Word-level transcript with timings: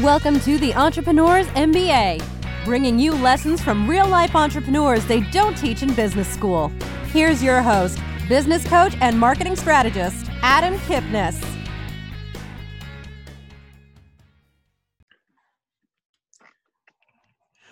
Welcome 0.00 0.40
to 0.40 0.56
the 0.56 0.72
Entrepreneurs 0.74 1.46
MBA, 1.48 2.24
bringing 2.64 2.98
you 2.98 3.12
lessons 3.12 3.60
from 3.60 3.86
real 3.86 4.08
life 4.08 4.34
entrepreneurs 4.34 5.04
they 5.04 5.20
don't 5.20 5.54
teach 5.54 5.82
in 5.82 5.92
business 5.92 6.26
school. 6.26 6.72
Here's 7.08 7.42
your 7.42 7.60
host, 7.60 7.98
business 8.26 8.66
coach 8.66 8.96
and 9.02 9.20
marketing 9.20 9.54
strategist, 9.54 10.30
Adam 10.40 10.78
Kipnis. 10.78 11.38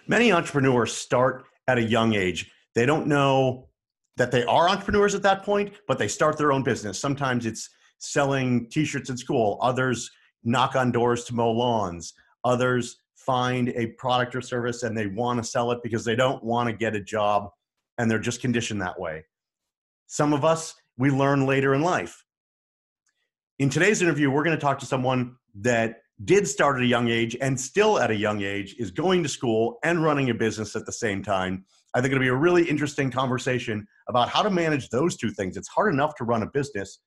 Many 0.06 0.30
entrepreneurs 0.30 0.92
start 0.92 1.46
at 1.68 1.78
a 1.78 1.82
young 1.82 2.12
age. 2.12 2.52
They 2.74 2.84
don't 2.84 3.06
know 3.06 3.70
that 4.18 4.30
they 4.30 4.44
are 4.44 4.68
entrepreneurs 4.68 5.14
at 5.14 5.22
that 5.22 5.42
point, 5.42 5.72
but 5.88 5.96
they 5.96 6.08
start 6.08 6.36
their 6.36 6.52
own 6.52 6.64
business. 6.64 6.98
Sometimes 6.98 7.46
it's 7.46 7.70
selling 7.96 8.68
t 8.68 8.84
shirts 8.84 9.08
at 9.08 9.18
school, 9.18 9.58
others 9.62 10.10
knock 10.44 10.76
on 10.76 10.92
doors 10.92 11.24
to 11.24 11.34
mow 11.34 11.50
lawns, 11.50 12.14
others 12.44 12.98
find 13.16 13.68
a 13.70 13.88
product 13.98 14.34
or 14.34 14.40
service 14.40 14.82
and 14.82 14.96
they 14.96 15.06
want 15.06 15.42
to 15.42 15.48
sell 15.48 15.70
it 15.72 15.78
because 15.82 16.04
they 16.04 16.16
don't 16.16 16.42
want 16.42 16.68
to 16.68 16.74
get 16.74 16.96
a 16.96 17.00
job 17.00 17.50
and 17.98 18.10
they're 18.10 18.18
just 18.18 18.40
conditioned 18.40 18.80
that 18.80 18.98
way. 18.98 19.24
Some 20.06 20.32
of 20.32 20.44
us, 20.44 20.74
we 20.96 21.10
learn 21.10 21.46
later 21.46 21.74
in 21.74 21.82
life. 21.82 22.24
In 23.58 23.68
today's 23.68 24.00
interview, 24.00 24.30
we're 24.30 24.42
going 24.42 24.56
to 24.56 24.60
talk 24.60 24.78
to 24.78 24.86
someone 24.86 25.36
that 25.60 25.98
did 26.24 26.46
start 26.46 26.76
at 26.76 26.82
a 26.82 26.86
young 26.86 27.08
age 27.08 27.36
and 27.40 27.58
still 27.58 27.98
at 27.98 28.10
a 28.10 28.14
young 28.14 28.42
age 28.42 28.74
is 28.78 28.90
going 28.90 29.22
to 29.22 29.28
school 29.28 29.78
and 29.84 30.02
running 30.02 30.30
a 30.30 30.34
business 30.34 30.76
at 30.76 30.86
the 30.86 30.92
same 30.92 31.22
time. 31.22 31.64
I 31.94 32.00
think 32.00 32.12
it'll 32.12 32.22
be 32.22 32.28
a 32.28 32.34
really 32.34 32.64
interesting 32.68 33.10
conversation 33.10 33.86
about 34.08 34.28
how 34.28 34.42
to 34.42 34.50
manage 34.50 34.90
those 34.90 35.16
two 35.16 35.30
things. 35.30 35.56
It's 35.56 35.68
hard 35.68 35.92
enough 35.92 36.14
to 36.16 36.24
run 36.24 36.42
a 36.42 36.46
business, 36.46 37.00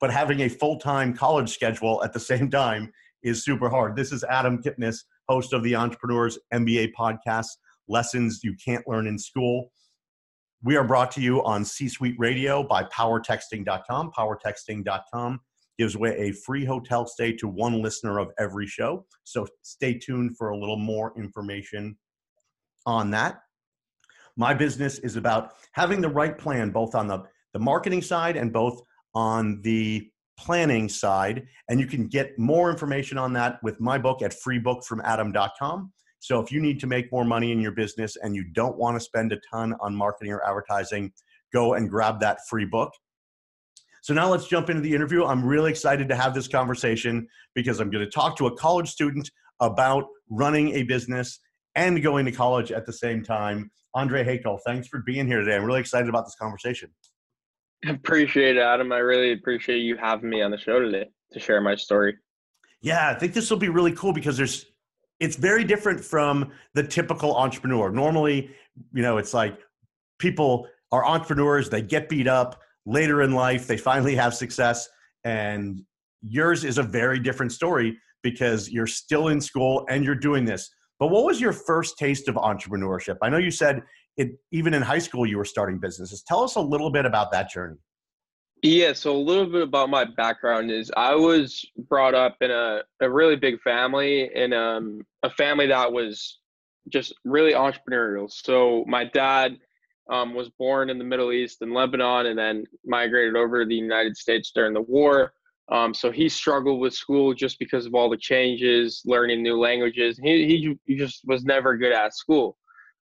but 0.00 0.10
having 0.10 0.40
a 0.40 0.48
full 0.48 0.78
time 0.78 1.14
college 1.14 1.50
schedule 1.50 2.02
at 2.04 2.12
the 2.12 2.20
same 2.20 2.50
time 2.50 2.92
is 3.22 3.44
super 3.44 3.68
hard. 3.68 3.96
This 3.96 4.12
is 4.12 4.24
Adam 4.24 4.62
Kipnis, 4.62 5.04
host 5.28 5.52
of 5.52 5.62
the 5.62 5.76
Entrepreneurs 5.76 6.38
MBA 6.52 6.92
podcast, 6.98 7.46
Lessons 7.88 8.40
You 8.42 8.54
Can't 8.62 8.86
Learn 8.86 9.06
in 9.06 9.18
School. 9.18 9.70
We 10.62 10.76
are 10.76 10.84
brought 10.84 11.10
to 11.12 11.20
you 11.20 11.44
on 11.44 11.64
C 11.64 11.88
Suite 11.88 12.16
Radio 12.18 12.62
by 12.62 12.84
powertexting.com. 12.84 14.12
Powertexting.com 14.12 15.40
gives 15.78 15.94
away 15.94 16.16
a 16.18 16.32
free 16.32 16.64
hotel 16.64 17.06
stay 17.06 17.32
to 17.32 17.48
one 17.48 17.82
listener 17.82 18.18
of 18.18 18.30
every 18.38 18.66
show. 18.66 19.04
So 19.24 19.46
stay 19.62 19.98
tuned 19.98 20.36
for 20.36 20.50
a 20.50 20.58
little 20.58 20.78
more 20.78 21.12
information 21.16 21.96
on 22.86 23.10
that. 23.10 23.40
My 24.36 24.54
business 24.54 24.98
is 24.98 25.16
about 25.16 25.52
having 25.72 26.00
the 26.00 26.08
right 26.08 26.36
plan, 26.36 26.70
both 26.70 26.94
on 26.94 27.08
the, 27.08 27.22
the 27.52 27.58
marketing 27.58 28.02
side 28.02 28.36
and 28.36 28.52
both 28.52 28.80
on 29.14 29.60
the 29.62 30.08
planning 30.38 30.88
side. 30.88 31.46
And 31.68 31.80
you 31.80 31.86
can 31.86 32.08
get 32.08 32.38
more 32.38 32.70
information 32.70 33.18
on 33.18 33.32
that 33.34 33.58
with 33.62 33.80
my 33.80 33.98
book 33.98 34.22
at 34.22 34.34
freebookfromadam.com. 34.34 35.92
So 36.18 36.40
if 36.40 36.50
you 36.50 36.60
need 36.60 36.80
to 36.80 36.86
make 36.86 37.12
more 37.12 37.24
money 37.24 37.52
in 37.52 37.60
your 37.60 37.72
business 37.72 38.16
and 38.16 38.34
you 38.34 38.44
don't 38.52 38.76
want 38.78 38.96
to 38.96 39.00
spend 39.00 39.32
a 39.32 39.38
ton 39.52 39.74
on 39.80 39.94
marketing 39.94 40.32
or 40.32 40.42
advertising, 40.46 41.12
go 41.52 41.74
and 41.74 41.88
grab 41.88 42.20
that 42.20 42.38
free 42.48 42.64
book. 42.64 42.92
So 44.02 44.12
now 44.12 44.30
let's 44.30 44.46
jump 44.46 44.68
into 44.68 44.82
the 44.82 44.94
interview. 44.94 45.24
I'm 45.24 45.44
really 45.44 45.70
excited 45.70 46.08
to 46.08 46.16
have 46.16 46.34
this 46.34 46.48
conversation 46.48 47.26
because 47.54 47.80
I'm 47.80 47.90
going 47.90 48.04
to 48.04 48.10
talk 48.10 48.36
to 48.38 48.46
a 48.46 48.56
college 48.56 48.90
student 48.90 49.30
about 49.60 50.04
running 50.28 50.74
a 50.74 50.82
business 50.82 51.40
and 51.74 52.02
going 52.02 52.26
to 52.26 52.32
college 52.32 52.72
at 52.72 52.86
the 52.86 52.92
same 52.92 53.22
time. 53.22 53.70
Andre 53.94 54.24
Haykal, 54.24 54.58
thanks 54.66 54.88
for 54.88 55.02
being 55.06 55.26
here 55.26 55.40
today. 55.40 55.56
I'm 55.56 55.64
really 55.64 55.80
excited 55.80 56.08
about 56.08 56.24
this 56.24 56.34
conversation. 56.34 56.90
Appreciate 57.88 58.56
it, 58.56 58.60
Adam. 58.60 58.92
I 58.92 58.98
really 58.98 59.32
appreciate 59.32 59.78
you 59.78 59.96
having 59.96 60.30
me 60.30 60.42
on 60.42 60.50
the 60.50 60.58
show 60.58 60.80
today 60.80 61.10
to 61.32 61.40
share 61.40 61.60
my 61.60 61.74
story. 61.74 62.16
Yeah, 62.80 63.10
I 63.10 63.18
think 63.18 63.34
this 63.34 63.50
will 63.50 63.58
be 63.58 63.68
really 63.68 63.92
cool 63.92 64.12
because 64.12 64.36
there's 64.36 64.66
it's 65.20 65.36
very 65.36 65.64
different 65.64 66.04
from 66.04 66.50
the 66.74 66.82
typical 66.82 67.36
entrepreneur. 67.36 67.90
Normally, 67.90 68.50
you 68.92 69.02
know, 69.02 69.18
it's 69.18 69.32
like 69.32 69.58
people 70.18 70.66
are 70.92 71.04
entrepreneurs, 71.04 71.70
they 71.70 71.82
get 71.82 72.08
beat 72.08 72.26
up, 72.26 72.60
later 72.86 73.22
in 73.22 73.32
life 73.32 73.66
they 73.66 73.76
finally 73.76 74.14
have 74.14 74.34
success 74.34 74.88
and 75.24 75.82
yours 76.22 76.64
is 76.64 76.78
a 76.78 76.82
very 76.82 77.18
different 77.18 77.52
story 77.52 77.98
because 78.22 78.70
you're 78.70 78.86
still 78.86 79.28
in 79.28 79.40
school 79.40 79.86
and 79.88 80.04
you're 80.04 80.14
doing 80.14 80.44
this 80.44 80.70
but 80.98 81.08
what 81.08 81.24
was 81.24 81.40
your 81.40 81.52
first 81.52 81.98
taste 81.98 82.28
of 82.28 82.34
entrepreneurship 82.34 83.16
i 83.22 83.28
know 83.28 83.38
you 83.38 83.50
said 83.50 83.82
it 84.16 84.38
even 84.52 84.74
in 84.74 84.82
high 84.82 84.98
school 84.98 85.26
you 85.26 85.36
were 85.36 85.44
starting 85.44 85.78
businesses 85.78 86.22
tell 86.26 86.42
us 86.42 86.56
a 86.56 86.60
little 86.60 86.90
bit 86.90 87.04
about 87.04 87.30
that 87.32 87.50
journey 87.50 87.76
yeah 88.62 88.92
so 88.92 89.14
a 89.14 89.18
little 89.18 89.46
bit 89.46 89.62
about 89.62 89.90
my 89.90 90.04
background 90.04 90.70
is 90.70 90.90
i 90.96 91.14
was 91.14 91.64
brought 91.88 92.14
up 92.14 92.36
in 92.40 92.50
a, 92.50 92.80
a 93.00 93.10
really 93.10 93.36
big 93.36 93.60
family 93.60 94.30
in 94.34 94.52
um, 94.52 95.02
a 95.22 95.30
family 95.30 95.66
that 95.66 95.90
was 95.90 96.38
just 96.88 97.14
really 97.24 97.52
entrepreneurial 97.52 98.30
so 98.30 98.84
my 98.86 99.04
dad 99.04 99.56
um, 100.10 100.34
was 100.34 100.50
born 100.50 100.90
in 100.90 100.98
the 100.98 101.04
Middle 101.04 101.32
East 101.32 101.62
in 101.62 101.72
Lebanon 101.72 102.26
and 102.26 102.38
then 102.38 102.64
migrated 102.84 103.36
over 103.36 103.62
to 103.62 103.68
the 103.68 103.74
United 103.74 104.16
States 104.16 104.52
during 104.54 104.74
the 104.74 104.82
war. 104.82 105.32
Um, 105.70 105.94
so 105.94 106.10
he 106.10 106.28
struggled 106.28 106.80
with 106.80 106.92
school 106.92 107.32
just 107.32 107.58
because 107.58 107.86
of 107.86 107.94
all 107.94 108.10
the 108.10 108.18
changes, 108.18 109.00
learning 109.06 109.42
new 109.42 109.58
languages. 109.58 110.18
He, 110.22 110.76
he 110.84 110.96
just 110.96 111.22
was 111.24 111.44
never 111.44 111.76
good 111.76 111.92
at 111.92 112.14
school. 112.14 112.58